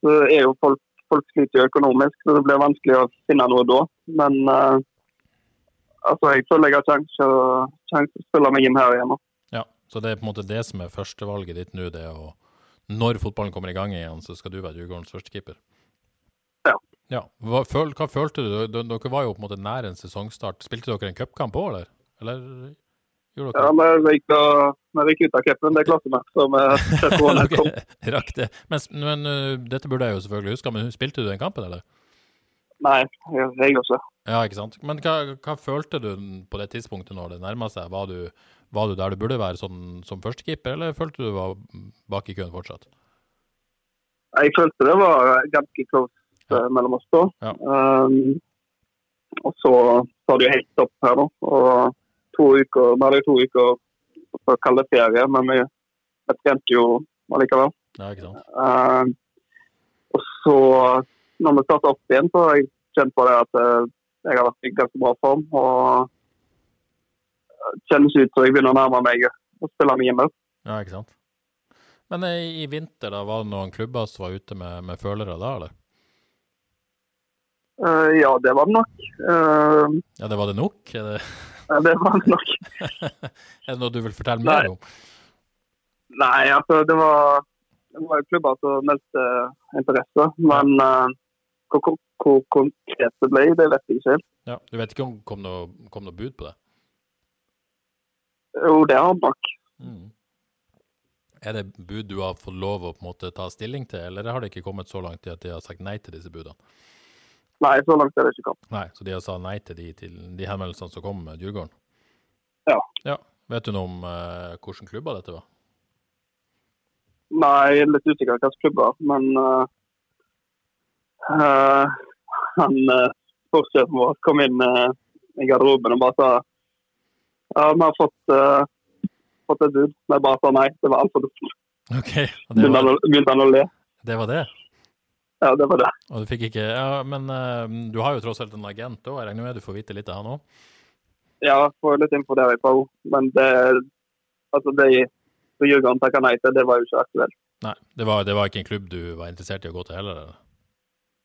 så 0.03 0.15
er 0.27 0.43
jo 0.45 0.55
folk, 0.61 0.81
folk 1.11 1.33
sliter 1.33 1.61
jo 1.61 1.67
økonomisk, 1.69 2.17
så 2.23 2.35
det 2.37 2.43
blir 2.47 2.61
vanskelig 2.61 2.97
å 2.99 3.07
finne 3.29 3.47
noe 3.51 3.65
da. 3.69 3.79
Men 4.21 4.37
uh, 4.49 4.77
altså, 6.05 6.33
jeg 6.35 6.45
føler 6.51 6.73
jeg 6.73 6.79
har 6.79 6.89
sjanse 6.89 7.15
til 7.15 8.23
å 8.23 8.27
spille 8.27 8.53
meg 8.55 8.67
inn 8.67 8.79
her 8.79 8.97
igjen. 8.97 9.13
nå. 9.13 9.19
Ja, 9.55 9.65
så 9.91 10.03
det 10.03 10.11
er 10.11 10.19
på 10.19 10.27
en 10.27 10.31
måte 10.31 10.47
det 10.49 10.61
som 10.67 10.83
er 10.85 10.93
førstevalget 10.93 11.61
ditt 11.61 11.73
nå, 11.77 11.89
det 11.93 12.05
å 12.11 12.35
Når 12.89 13.19
fotballen 13.21 13.53
kommer 13.53 13.69
i 13.69 13.77
gang 13.77 13.91
igjen, 13.93 14.21
så 14.25 14.33
skal 14.33 14.49
du 14.49 14.63
være 14.63 14.79
Djurgårdens 14.79 15.11
førstekeeper? 15.13 15.59
Ja. 16.65 16.73
ja. 17.13 17.19
Hva, 17.37 17.61
føl, 17.61 17.91
hva 17.93 18.07
følte 18.09 18.41
du? 18.41 18.55
Dere 18.73 19.11
var 19.13 19.27
jo 19.27 19.35
på 19.35 19.43
en 19.43 19.45
måte 19.45 19.59
nær 19.61 19.85
en 19.85 19.97
sesongstart. 19.97 20.65
Spilte 20.65 20.89
dere 20.89 21.11
en 21.11 21.19
cupkamp 21.19 21.53
òg, 21.53 21.67
eller? 21.69 21.91
Eller 22.23 22.41
gjorde 23.41 23.63
Ja, 23.63 23.71
men 23.75 24.03
vi 24.05 24.15
gikk, 24.17 24.35
vi 24.99 25.13
gikk 25.13 25.23
ut 25.25 25.37
av 25.39 25.45
cupen, 25.47 25.77
det 25.77 25.85
klarte 25.87 26.11
vi. 26.11 26.21
Så 26.35 26.45
vi 26.53 26.65
setter 27.01 27.23
ned 27.39 27.55
kom. 27.55 27.71
Rakk 28.17 28.35
det. 28.37 28.49
Men, 28.71 28.85
men 29.05 29.29
uh, 29.29 29.55
dette 29.71 29.91
burde 29.91 30.09
jeg 30.09 30.17
jo 30.17 30.25
selvfølgelig 30.25 30.57
huske, 30.57 30.75
men 30.75 30.93
spilte 30.95 31.23
du 31.23 31.31
den 31.31 31.41
kampen, 31.41 31.67
eller? 31.69 31.85
Nei, 32.85 33.01
jeg, 33.35 33.75
også. 33.79 33.99
Ja, 34.29 34.43
ikke 34.47 34.59
sant. 34.59 34.77
Men 34.85 35.01
hva, 35.03 35.17
hva 35.43 35.57
følte 35.59 35.99
du 35.99 36.13
på 36.47 36.61
det 36.61 36.69
tidspunktet 36.75 37.17
når 37.17 37.35
det 37.35 37.41
nærma 37.43 37.67
seg? 37.71 37.89
Var 37.91 38.07
du, 38.07 38.29
var 38.75 38.87
du 38.87 38.95
der 38.95 39.11
du 39.11 39.19
burde 39.19 39.39
være 39.41 39.59
sånn, 39.59 39.99
som 40.07 40.21
førstekeeper, 40.23 40.77
eller 40.77 40.95
følte 40.95 41.25
du 41.25 41.33
var 41.35 41.57
bak 42.11 42.31
i 42.31 42.37
køen 42.37 42.53
fortsatt? 42.53 42.87
Jeg 44.37 44.53
følte 44.55 44.85
det 44.85 44.95
var 44.99 45.41
ganske 45.51 45.85
close 45.89 46.13
ja. 46.53 46.67
mellom 46.69 46.95
oss 46.99 47.07
da. 47.13 47.23
Ja. 47.49 47.53
Um, 47.57 48.37
og 49.45 49.53
så 49.61 49.73
tar 50.27 50.39
det 50.39 50.47
jo 50.47 50.53
helt 50.53 50.83
opp 50.83 50.93
her 51.05 51.17
nå. 51.19 51.25
Og 51.45 51.95
to 52.37 52.49
uker, 52.59 52.95
vi 52.95 53.05
hadde 53.05 53.21
jo 53.21 53.27
to 53.27 53.37
uker 53.43 53.69
for 54.43 54.55
å 54.55 54.61
kalle 54.63 54.83
det 54.83 54.95
ferie, 54.95 55.25
men 55.31 55.49
vi, 55.49 55.57
jeg 56.29 56.41
trente 56.43 56.75
jo 56.75 56.85
allikevel. 57.33 57.73
Ja, 57.99 58.11
ikke 58.13 58.27
sant. 58.27 58.43
Uh, 58.53 59.03
og 60.15 60.25
så, 60.43 60.59
når 61.43 61.57
vi 61.57 61.65
startet 61.67 61.91
opp 61.91 62.13
igjen, 62.13 62.29
så 62.33 62.45
har 62.45 62.59
jeg 62.59 62.69
kjent 62.97 63.15
på 63.17 63.25
det 63.27 63.35
at 63.43 63.59
uh, 63.59 63.89
jeg 64.27 64.39
har 64.39 64.47
vært 64.49 64.67
i 64.67 64.73
ganske 64.77 65.01
bra 65.01 65.13
form. 65.23 65.45
Og 65.55 66.09
det 67.59 67.85
kjennes 67.91 68.15
ut 68.17 68.31
som 68.33 68.45
jeg 68.45 68.55
begynner 68.55 68.73
å 68.73 68.79
nærme 68.79 69.01
meg 69.05 69.25
å 69.29 69.69
spille 69.73 69.97
mye 69.99 70.15
mer. 70.21 70.31
Ja, 70.67 70.79
ikke 70.79 70.99
sant. 70.99 71.11
Men 72.09 72.25
i, 72.25 72.63
i 72.63 72.69
vinter, 72.69 73.11
da, 73.13 73.21
var 73.27 73.43
det 73.43 73.51
noen 73.51 73.73
klubber 73.73 74.07
som 74.09 74.25
var 74.25 74.37
ute 74.37 74.57
med, 74.57 74.81
med 74.87 75.01
følere 75.01 75.37
da, 75.37 75.51
eller? 75.59 75.75
Uh, 77.79 78.09
ja, 78.17 78.31
det 78.43 78.51
var 78.57 78.67
det 78.67 78.75
nok. 78.75 78.95
Uh, 79.21 79.99
Ja, 80.19 80.27
det 80.27 80.39
var 80.39 80.49
det 80.49 80.57
nok? 80.57 80.81
Er 80.97 81.05
det, 81.13 81.19
det 81.69 81.95
var 82.01 82.17
det 82.17 82.33
nok. 82.33 82.51
er 83.67 83.71
det 83.71 83.79
noe 83.79 83.93
du 83.93 84.01
vil 84.01 84.15
fortelle 84.17 84.45
mer 84.45 84.65
Nei. 84.65 84.73
om? 84.73 84.79
Nei, 86.19 86.49
altså 86.49 86.81
det 86.89 86.95
var, 86.97 87.43
det 87.93 88.05
var 88.09 88.23
klubber 88.31 88.57
som 88.63 88.87
meldte 88.89 89.25
interesse, 89.77 90.29
men 90.41 90.73
eh, 90.81 91.17
hvor, 91.69 91.99
hvor, 92.23 92.39
konkret 92.55 93.13
det 93.21 93.29
ble, 93.29 93.45
det 93.59 93.69
vet 93.73 93.91
jeg 93.91 94.01
ikke 94.01 94.15
helt. 94.15 94.27
Ja, 94.49 94.57
Du 94.71 94.79
vet 94.81 94.95
ikke 94.95 95.05
om 95.05 95.17
det 95.19 95.27
kom 95.29 95.43
noe, 95.45 95.67
kom 95.93 96.07
noe 96.07 96.17
bud 96.17 96.33
på 96.39 96.47
det? 96.49 96.55
Jo, 98.57 98.81
det 98.89 98.97
har 98.97 99.13
nok. 99.13 99.51
Mm. 99.77 100.07
Er 101.45 101.55
det 101.55 101.69
bud 101.77 102.09
du 102.09 102.17
har 102.23 102.39
fått 102.39 102.57
lov 102.57 102.83
å 102.83 102.95
på 102.95 103.05
en 103.05 103.11
måte 103.11 103.29
ta 103.35 103.45
stilling 103.53 103.85
til, 103.87 104.01
eller 104.09 104.33
har 104.33 104.41
det 104.41 104.49
ikke 104.49 104.65
kommet 104.65 104.89
så 104.89 105.03
langt 105.05 105.21
til 105.23 105.35
at 105.35 105.45
de 105.45 105.53
har 105.53 105.61
sagt 105.63 105.85
nei 105.85 105.99
til 106.01 106.17
disse 106.17 106.31
budene? 106.33 106.57
Nei, 107.59 107.75
så 107.83 107.95
langt 107.99 108.15
er 108.17 108.23
det 108.23 108.31
ikke 108.37 108.45
kommet. 108.51 108.69
Nei, 108.71 108.85
så 108.95 109.03
de 109.03 109.11
har 109.11 109.19
sa 109.23 109.37
nei 109.37 109.57
til 109.59 109.75
de, 109.75 109.89
til 109.99 110.13
de 110.39 110.45
henvendelsene 110.47 110.93
som 110.93 111.03
kom 111.03 111.23
med 111.25 111.41
Djurgården? 111.43 111.71
Ja. 112.71 112.77
ja. 113.03 113.17
Vet 113.51 113.65
du 113.65 113.73
noe 113.75 113.87
om 113.89 114.03
uh, 114.05 114.53
hvilke 114.63 114.85
klubber 114.87 115.17
dette 115.17 115.33
var? 115.35 115.43
Nei, 117.29 117.75
jeg 117.75 117.83
er 117.85 117.91
litt 117.93 118.07
usikker 118.07 118.37
på 118.39 118.47
hvilke 118.47 118.61
klubber, 118.63 118.95
men 119.11 119.27
uh, 119.37 119.65
uh, 121.29 121.85
han 122.57 122.77
uh, 122.93 123.07
sportssjefen 123.49 123.97
vår 123.99 124.15
kom 124.25 124.41
inn 124.45 124.61
uh, 124.63 124.87
i 125.39 125.47
garderoben 125.49 125.95
og 125.97 126.01
bare 126.03 126.17
sa 126.19 126.29
ja, 127.57 127.67
vi 127.73 127.81
har 127.81 127.95
fått, 127.97 128.33
uh, 128.33 129.09
fått 129.49 129.63
et 129.65 129.73
bud. 129.73 129.93
Vi 130.13 130.19
bare 130.21 130.37
sa 130.43 130.51
nei, 130.53 130.67
det 130.79 130.91
var 130.93 131.01
altfor 131.03 131.23
dumt. 131.25 131.53
OK, 131.97 132.11
det 132.21 132.55
Begynte 132.55 132.77
han 132.83 132.91
å- 132.91 132.99
begynte 133.07 133.33
han 133.33 133.41
å 133.41 133.49
le. 133.49 133.63
det? 134.05 134.17
Var 134.21 134.29
det. 134.29 134.43
Ja, 135.39 135.53
det 135.55 135.69
var 135.71 135.79
det. 135.79 135.91
Og 136.11 136.23
du 136.23 136.27
fikk 136.27 136.49
ikke 136.49 136.65
Ja, 136.65 137.03
men 137.07 137.29
uh, 137.31 137.63
du 137.93 138.01
har 138.03 138.17
jo 138.17 138.23
tross 138.23 138.41
alt 138.43 138.55
en 138.57 138.67
agent 138.67 139.07
òg, 139.07 139.21
jeg 139.21 139.29
regner 139.29 139.47
med 139.47 139.59
du 139.59 139.63
får 139.63 139.77
vite 139.79 139.95
litt 139.95 140.11
av 140.11 140.19
han 140.19 140.33
òg? 140.35 140.65
Ja, 141.45 141.59
får 141.79 142.01
litt 142.01 142.15
info 142.17 142.35
der 142.35 142.57
på 142.59 142.73
men 143.07 143.29
det 143.35 143.47
altså 144.51 144.73
det 144.75 144.89
som 145.59 145.67
Djurgården 145.67 145.99
takka 145.99 146.21
nei 146.23 146.35
til, 146.39 146.53
det 146.55 146.63
var 146.67 146.79
jo 146.79 146.87
ikke 146.87 147.03
aktuelt. 147.03 147.35
Nei, 147.63 147.75
det 147.99 148.07
var, 148.07 148.23
det 148.27 148.35
var 148.35 148.47
ikke 148.47 148.61
en 148.61 148.67
klubb 148.67 148.87
du 148.91 148.99
var 149.19 149.31
interessert 149.31 149.65
i 149.67 149.71
å 149.71 149.75
gå 149.75 149.83
til 149.87 149.97
heller? 149.99 150.21
eller? 150.23 150.37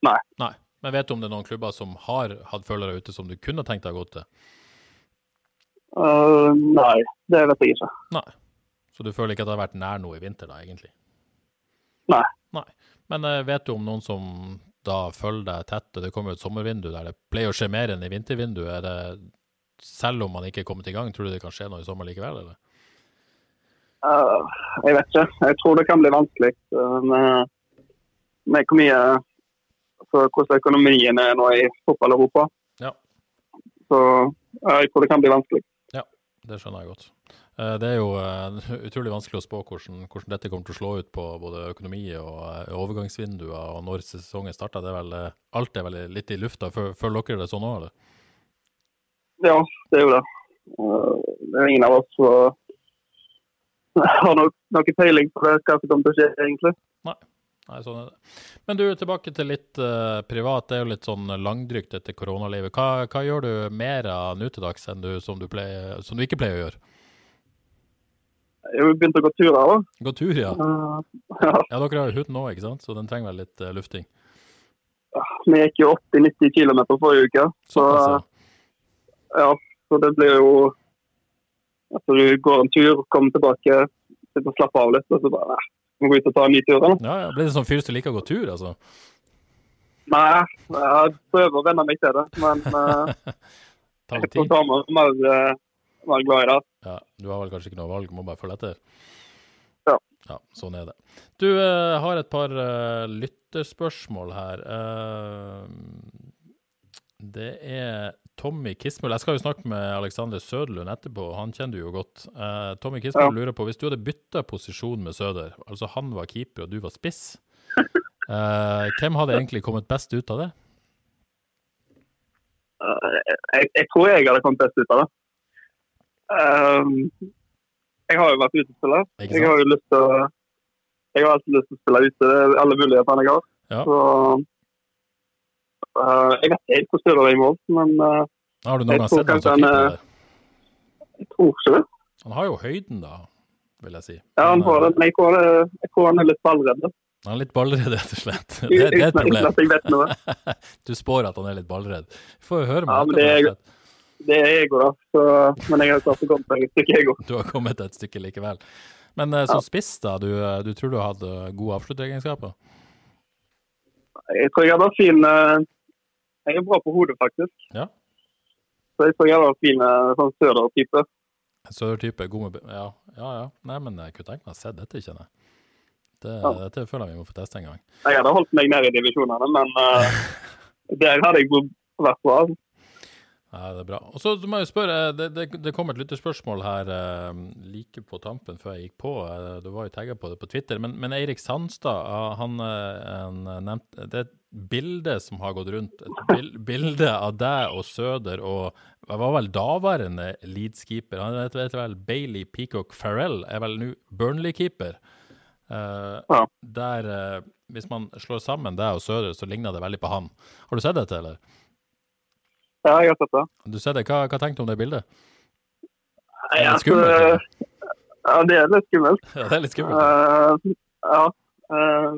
Nei. 0.06 0.18
Nei. 0.42 0.52
Men 0.84 0.92
vet 0.92 1.08
du 1.08 1.14
om 1.14 1.22
det 1.22 1.30
er 1.30 1.32
noen 1.32 1.46
klubber 1.46 1.72
som 1.72 1.94
har 2.08 2.34
hatt 2.50 2.66
følgere 2.66 2.98
ute 2.98 3.14
som 3.14 3.28
du 3.30 3.36
kunne 3.40 3.62
tenkt 3.64 3.86
deg 3.86 3.94
å 3.94 4.02
gå 4.02 4.08
til? 4.16 4.26
Uh, 5.94 6.50
nei, 6.50 6.98
det 7.30 7.44
vet 7.48 7.62
jeg 7.62 7.76
ikke. 7.76 7.90
Nei. 8.18 8.26
Så 8.94 9.06
du 9.06 9.12
føler 9.14 9.34
ikke 9.34 9.46
at 9.46 9.50
det 9.50 9.54
har 9.54 9.62
vært 9.62 9.78
nær 9.78 10.02
noe 10.02 10.18
i 10.18 10.22
vinter, 10.22 10.50
da, 10.50 10.58
egentlig? 10.62 10.90
Nei. 12.12 12.24
Nei. 12.54 12.66
Men 13.12 13.24
eh, 13.28 13.42
vet 13.46 13.66
du 13.66 13.74
om 13.74 13.84
noen 13.84 14.02
som 14.04 14.58
da 14.84 15.08
følger 15.16 15.46
deg 15.48 15.66
tett, 15.70 15.88
og 15.96 16.04
det 16.04 16.12
kommer 16.12 16.32
jo 16.32 16.38
et 16.38 16.44
sommervindu 16.44 16.90
der 16.92 17.08
det 17.08 17.16
pleier 17.32 17.52
å 17.52 17.56
skje 17.56 17.70
mer 17.72 17.94
enn 17.94 18.04
i 18.04 18.12
vintervinduet, 18.12 18.68
er 18.78 18.84
det 18.84 18.96
selv 19.84 20.26
om 20.26 20.32
man 20.36 20.44
ikke 20.48 20.62
er 20.62 20.68
kommet 20.68 20.88
i 20.88 20.94
gang, 20.94 21.10
tror 21.12 21.28
du 21.28 21.34
det 21.34 21.42
kan 21.42 21.52
skje 21.54 21.70
noe 21.72 21.82
i 21.82 21.86
sommer 21.86 22.08
likevel, 22.08 22.42
eller? 22.42 22.58
Uh, 24.04 24.44
jeg 24.84 24.96
vet 24.98 25.08
ikke. 25.08 25.24
Jeg 25.48 25.56
tror 25.62 25.78
det 25.78 25.86
kan 25.88 26.02
bli 26.02 26.12
vanskelig 26.12 26.50
eh, 26.52 27.06
med, 27.08 27.52
med 28.52 28.66
hvor 28.68 28.80
mye 28.80 28.98
altså, 30.04 30.26
Hvordan 30.28 30.60
økonomien 30.60 31.20
er 31.22 31.32
nå 31.38 31.46
i 31.56 31.62
fotball-Europa. 31.88 32.44
Ja. 32.84 32.92
Så 33.88 34.00
uh, 34.28 34.76
jeg 34.82 34.92
tror 34.92 35.06
det 35.06 35.10
kan 35.12 35.24
bli 35.24 35.32
vanskelig. 35.32 35.64
Ja, 35.96 36.04
Det 36.44 36.60
skjønner 36.60 36.84
jeg 36.84 36.92
godt. 36.92 37.08
Eh, 37.58 37.74
Det 37.78 37.88
er 37.88 37.98
jo 38.00 38.14
eh, 38.18 38.56
utrolig 38.88 39.12
vanskelig 39.12 39.38
å 39.38 39.44
spå 39.44 39.60
hvordan, 39.62 40.06
hvordan 40.10 40.34
dette 40.34 40.50
kommer 40.50 40.66
til 40.66 40.74
å 40.74 40.78
slå 40.80 40.90
ut 41.02 41.10
på 41.14 41.26
både 41.42 41.68
økonomi 41.70 42.02
og 42.18 42.40
eh, 42.48 42.72
overgangsvinduer, 42.74 43.76
og 43.76 43.84
når 43.86 44.06
sesongen 44.06 44.56
starter. 44.56 44.82
Det 44.82 44.90
er 44.90 44.98
vel, 44.98 45.12
alt 45.60 45.78
er 45.78 45.86
vel 45.86 46.00
litt 46.14 46.34
i 46.34 46.40
lufta. 46.40 46.72
Føler 46.74 47.20
dere 47.20 47.44
det 47.44 47.50
sånn 47.52 47.68
òg, 47.68 47.76
eller? 47.82 47.92
Ja, 49.44 49.58
det 49.92 50.00
er 50.00 50.06
jo 50.06 50.14
det. 50.14 50.24
Det 50.74 51.60
er 51.60 51.70
ingen 51.70 51.86
av 51.86 51.98
oss 52.00 52.10
som 52.16 52.54
har 54.02 54.34
noe, 54.34 54.50
noe 54.74 54.96
peiling 54.96 55.30
på 55.30 55.44
det, 55.44 55.58
hva 55.62 55.76
som 55.78 55.90
kommer 55.90 56.08
til 56.08 56.14
å 56.14 56.18
skje, 56.18 56.28
egentlig. 56.46 56.74
Nei, 57.64 57.78
sånn 57.80 57.96
er 57.96 58.08
det. 58.10 58.32
Men 58.68 58.76
du, 58.76 58.82
tilbake 59.00 59.32
til 59.32 59.48
litt 59.48 59.78
uh, 59.80 60.20
privat. 60.28 60.66
Det 60.68 60.76
er 60.76 60.82
jo 60.82 60.90
litt 60.90 61.06
sånn 61.08 61.30
langdrygt 61.40 61.94
etter 61.96 62.16
koronalivet. 62.16 62.74
Hva, 62.76 63.06
hva 63.08 63.22
gjør 63.24 63.46
du 63.46 63.52
mer 63.72 64.08
av 64.12 64.36
nå 64.36 64.50
til 64.52 64.66
dags 64.66 64.84
enn 64.92 65.00
du, 65.00 65.14
som, 65.24 65.38
du 65.40 65.46
pleier, 65.48 66.02
som 66.04 66.18
du 66.18 66.26
ikke 66.26 66.36
pleier 66.40 66.58
å 66.58 66.62
gjøre? 66.66 66.93
Jeg 68.72 68.80
har 68.80 68.94
begynt 68.98 69.18
å 69.18 69.22
gå 69.24 69.30
tur 69.36 69.50
her 69.50 69.72
òg. 69.74 69.88
Gå 70.06 70.12
tur, 70.16 70.38
ja. 70.38 70.52
ja, 70.56 71.56
Ja, 71.70 71.78
dere 71.78 72.00
har 72.00 72.10
jo 72.10 72.20
hund 72.20 72.30
nå, 72.32 72.44
ikke 72.52 72.64
sant? 72.64 72.84
Så 72.84 72.96
den 72.96 73.08
trenger 73.10 73.30
vel 73.30 73.42
litt 73.44 73.64
uh, 73.64 73.72
lufting. 73.76 74.06
vi 75.46 75.60
gikk 75.60 75.82
jo 75.82 75.92
80-90 76.16 76.54
km 76.56 76.80
forrige 76.94 77.28
uke. 77.28 77.44
Så, 77.68 77.84
så 77.84 78.08
ja. 78.14 78.22
ja, 79.44 79.50
så 79.88 80.00
det 80.06 80.14
blir 80.18 80.40
jo 80.40 80.54
Altså, 81.94 82.14
du 82.18 82.38
går 82.42 82.60
en 82.60 82.70
tur, 82.74 83.04
kommer 83.12 83.30
tilbake, 83.30 83.74
sitter 84.34 84.50
og 84.50 84.56
slapper 84.58 84.80
av 84.80 84.94
litt, 84.96 85.04
og 85.14 85.20
så 85.22 85.30
bare 85.30 85.54
Nei, 85.54 85.66
må 86.02 86.08
gå 86.10 86.16
ut 86.18 86.24
og 86.26 86.34
ta 86.34 86.46
en 86.48 86.54
ny 86.56 86.62
tur. 86.66 86.80
Da. 86.82 86.88
Ja, 87.06 87.18
ja. 87.22 87.28
Blir 87.36 87.46
det 87.46 87.52
sånn 87.54 87.68
fyr 87.68 87.84
som 87.86 87.94
liker 87.94 88.10
å 88.10 88.16
gå 88.16 88.22
tur, 88.26 88.48
altså? 88.50 88.72
Nei, 90.10 90.24
jeg 90.74 91.12
prøver 91.32 91.60
å 91.60 91.62
venne 91.64 91.84
meg 91.86 92.00
til 92.02 92.16
det, 92.16 92.24
men 92.42 92.64
uh, 92.74 93.12
jeg 94.10 94.24
får 94.24 94.32
tid? 94.32 94.50
ta 94.50 94.60
meg 94.66 94.90
mer, 94.98 95.14
eh, 96.04 96.24
glad 96.26 96.44
i 96.44 96.48
det. 96.50 96.58
Ja, 96.86 96.96
du 97.22 97.30
har 97.32 97.42
vel 97.42 97.52
kanskje 97.52 97.72
ikke 97.72 97.80
noe 97.80 97.92
valg, 97.92 98.12
må 98.14 98.24
bare 98.26 98.40
følge 98.40 98.58
etter? 98.58 98.80
Ja. 99.88 99.96
Ja, 100.30 100.38
sånn 100.56 100.76
er 100.78 100.88
det. 100.88 100.96
Du 101.42 101.48
uh, 101.52 102.00
har 102.00 102.20
et 102.20 102.30
par 102.32 102.52
uh, 102.52 103.04
lytterspørsmål 103.10 104.32
her. 104.36 104.62
Uh, 104.64 105.64
det 107.34 107.50
er 107.60 108.14
Tommy 108.40 108.74
Kismul. 108.76 109.12
Jeg 109.14 109.22
skal 109.22 109.36
jo 109.36 109.44
snakke 109.44 109.68
med 109.70 109.84
Alexander 109.94 110.40
Søderlund 110.42 110.90
etterpå, 110.92 111.30
han 111.38 111.52
kjenner 111.56 111.76
du 111.76 111.84
jo 111.84 111.92
godt. 111.94 112.26
Tommy 112.82 113.00
Kismul 113.00 113.30
ja. 113.30 113.36
lurer 113.36 113.54
på, 113.56 113.64
hvis 113.68 113.78
du 113.80 113.86
hadde 113.86 114.02
bytta 114.04 114.42
posisjon 114.44 115.04
med 115.06 115.16
Søder, 115.16 115.54
altså 115.64 115.88
han 115.94 116.10
var 116.16 116.28
keeper 116.28 116.66
og 116.66 116.72
du 116.74 116.80
var 116.82 116.92
spiss, 116.92 117.38
hvem 118.98 119.16
hadde 119.20 119.38
egentlig 119.38 119.62
kommet 119.64 119.86
best 119.88 120.12
ut 120.12 120.34
av 120.34 120.42
det? 120.42 120.50
Jeg, 123.54 123.70
jeg, 123.70 123.86
tror 123.94 124.10
jeg 124.10 124.26
hadde 124.26 124.42
kommet 124.44 124.66
best 124.66 124.82
ut 124.82 124.92
av 124.92 125.04
det. 125.04 125.08
Um, 126.32 126.94
jeg 128.08 128.20
har 128.20 128.32
jo 128.32 128.40
vært 128.40 128.56
utespiller. 128.60 129.04
Jeg 129.24 129.44
har 129.44 129.60
jo 129.60 129.68
lyst 129.72 129.84
til 129.92 130.00
å 130.00 130.24
Jeg 131.14 131.22
har 131.22 131.36
alltid 131.36 131.56
lyst 131.56 131.68
til 131.68 131.76
å 131.76 131.82
spille 131.82 132.00
ute. 132.08 132.24
Det 132.24 132.38
er 132.42 132.56
alle 132.62 132.78
mulighetene 132.80 133.24
jeg 133.24 133.30
har. 133.30 133.44
Ja. 133.74 133.82
Så 133.88 133.98
uh, 136.00 136.32
Jeg 136.42 136.50
vet 136.54 136.80
ikke 136.80 136.96
hvor 136.96 137.04
stor 137.04 137.22
i 137.28 137.36
mål, 137.40 137.54
men 137.76 137.94
uh, 138.00 138.24
Har 138.66 138.80
du 138.80 138.88
noen 138.88 139.04
gang 139.04 139.12
sett 139.12 139.30
ham 139.30 139.44
som 139.44 139.62
keeper? 139.62 140.00
Jeg 141.20 141.30
tror 141.36 141.54
ikke 141.54 141.76
det. 141.76 141.84
Han 142.24 142.34
har 142.34 142.48
jo 142.48 142.58
høyden, 142.58 143.00
da, 143.04 143.14
vil 143.84 143.96
jeg 144.00 144.06
si. 144.06 144.16
Ja, 144.40 144.48
han 144.50 144.64
har 144.66 144.84
det, 144.84 144.94
men 144.96 145.10
jeg 145.10 145.14
tror, 145.18 145.36
jeg 145.36 145.90
tror 145.92 146.06
han 146.08 146.22
er 146.22 146.28
litt 146.30 146.40
ballredd. 146.46 146.86
Han 147.24 147.36
er 147.36 147.40
litt 147.40 147.54
ballredd, 147.56 147.86
rett 147.94 148.16
og 148.16 148.20
slett. 148.20 148.58
Det, 148.64 148.68
det 148.80 149.00
er 149.00 149.06
et 149.08 149.16
problem. 149.16 150.12
du 150.88 150.92
spår 150.96 151.30
at 151.30 151.38
han 151.40 151.48
er 151.52 151.58
litt 151.60 151.68
ballredd. 151.68 152.08
Vi 152.10 152.48
får 152.48 152.64
jo 152.64 152.70
høre 152.72 152.88
med 152.88 152.94
ja, 152.94 153.06
men 153.08 153.20
det, 153.20 153.28
er, 153.30 153.48
det 154.28 154.36
er 154.40 154.50
ego, 154.64 154.80
da. 154.82 154.90
Så, 155.14 155.22
men 155.70 155.84
jeg 155.84 155.94
har 155.94 156.04
klart 156.04 156.22
å 156.24 156.28
komme 156.30 156.52
meg 156.52 156.66
et 156.66 156.74
stykke 156.74 157.00
ego. 157.00 157.16
Du 157.28 157.34
har 157.38 157.48
kommet 157.48 157.80
et 157.84 157.98
stykke 157.98 158.22
likevel. 158.22 158.60
Men 159.18 159.34
uh, 159.34 159.44
som 159.46 159.60
ja. 159.60 159.66
spiss, 159.66 159.90
da, 160.02 160.16
du, 160.18 160.30
eh, 160.34 160.60
du, 160.66 160.72
tror 160.74 160.90
du 160.90 160.98
hadde 160.98 161.32
gode 161.54 161.76
avslutteregenskaper? 161.78 162.54
Jeg 164.34 164.50
tror 164.54 164.66
jeg 164.66 164.74
hadde 164.74 164.96
fin 164.96 165.18
Jeg 165.20 166.56
er 166.56 166.64
bra 166.64 166.78
på 166.82 166.94
hodet, 166.94 167.16
faktisk. 167.20 167.52
Ja. 167.76 167.86
Så 168.96 169.10
jeg 169.10 169.16
tror 169.18 169.28
jeg 169.28 169.42
hadde 169.42 169.62
fin 169.62 169.84
sånn 170.18 170.34
Søder-type. 170.40 171.04
Søder-type, 171.70 172.26
god 172.32 172.46
med 172.48 172.60
Ja, 172.68 172.88
ja. 173.16 173.30
ja. 173.42 173.46
Nei, 173.68 173.78
men 173.86 174.00
jeg 174.02 174.16
kunne 174.16 174.32
tenke 174.32 174.48
meg 174.48 174.56
å 174.56 174.58
se 174.58 174.72
dette, 174.76 175.02
kjenner 175.04 175.26
jeg. 175.26 175.32
Det, 176.24 176.34
ja. 176.40 176.52
Dette 176.64 176.86
føler 176.88 177.10
jeg 177.10 177.18
vi 177.18 177.20
må 177.20 177.28
få 177.28 177.36
teste 177.36 177.60
en 177.60 177.66
gang. 177.68 177.80
Jeg 178.06 178.16
hadde 178.16 178.32
holdt 178.32 178.52
meg 178.56 178.70
nede 178.72 178.88
i 178.88 178.94
divisjonene, 178.96 179.48
men 179.54 179.72
uh, 179.76 180.20
der 181.02 181.20
hadde 181.24 181.42
jeg 181.42 181.64
vært 182.00 182.22
bra. 182.24 182.38
Ja, 183.54 183.70
det 183.76 183.84
er 183.84 183.86
bra. 183.86 183.98
Og 184.10 184.22
så 184.22 184.32
må 184.50 184.58
jeg 184.60 184.70
spørre, 184.70 185.12
det, 185.14 185.28
det, 185.36 185.44
det 185.62 185.72
kom 185.76 185.90
et 185.92 185.98
lytterspørsmål 186.00 186.62
her 186.64 186.88
eh, 186.90 187.42
like 187.70 188.02
på 188.02 188.18
tampen 188.22 188.58
før 188.58 188.74
jeg 188.74 188.88
gikk 188.88 188.96
på. 189.04 189.12
Eh, 189.30 189.60
du 189.62 189.68
var 189.74 189.86
jo 189.86 189.94
tagga 189.94 190.16
på 190.18 190.30
det 190.32 190.38
på 190.40 190.48
Twitter. 190.50 190.80
Men, 190.82 190.96
men 190.98 191.14
Eirik 191.14 191.42
Sandstad, 191.42 192.08
han, 192.40 192.58
eh, 192.64 192.98
han 193.12 193.38
nevnte 193.68 194.08
Det 194.10 194.20
er 194.20 194.26
et 194.26 194.34
bilde 194.74 195.16
som 195.22 195.38
har 195.44 195.54
gått 195.54 195.70
rundt. 195.74 196.02
Et 196.02 196.58
bilde 196.70 197.12
av 197.14 197.38
deg 197.38 197.76
og 197.76 197.86
Søder 197.86 198.42
og 198.42 198.74
jeg 199.04 199.20
var 199.20 199.34
vel 199.36 199.50
daværende 199.54 200.28
Leeds-keeper. 200.48 201.20
Han 201.20 201.42
heter 201.44 201.78
vel 201.78 201.98
Bailey 202.08 202.46
Peacock 202.48 202.94
Farrell, 202.96 203.42
er 203.52 203.60
vel 203.62 203.76
nå 203.76 203.90
Burnley-keeper. 204.08 204.96
Ja. 205.68 206.38
Der, 206.76 207.08
hvis 207.72 207.88
man 207.90 208.06
slår 208.20 208.40
sammen 208.40 208.78
deg 208.80 208.96
og 208.96 209.04
Søder, 209.04 209.36
så 209.36 209.44
ligner 209.50 209.76
det 209.76 209.82
veldig 209.84 210.00
på 210.00 210.08
han. 210.08 210.30
Har 210.70 210.80
du 210.80 210.84
sett 210.84 210.96
dette, 210.96 211.20
eller? 211.20 211.60
Ja, 212.84 212.98
jeg 213.00 213.14
har 213.14 213.16
sett 213.20 213.32
det. 213.32 213.44
Du 213.72 213.78
ser 213.80 213.96
det. 213.96 214.04
Hva, 214.08 214.24
hva 214.28 214.40
tenkte 214.40 214.60
du 214.60 214.66
om 214.66 214.68
det 214.68 214.76
bildet? 214.80 215.06
Nei, 216.44 216.58
det 216.60 216.64
litt 216.68 216.84
skummelt, 216.84 217.46
ja, 218.28 218.34
det 218.48 218.58
er 218.60 218.68
litt 218.72 218.88
skummelt. 218.90 219.24
Ja, 219.32 219.46
det 219.48 219.56
er 219.56 219.62
litt 219.64 219.76
skummelt. 219.76 219.96
Uh, 219.96 220.74
ja. 221.08 221.22
Uh, 221.72 222.10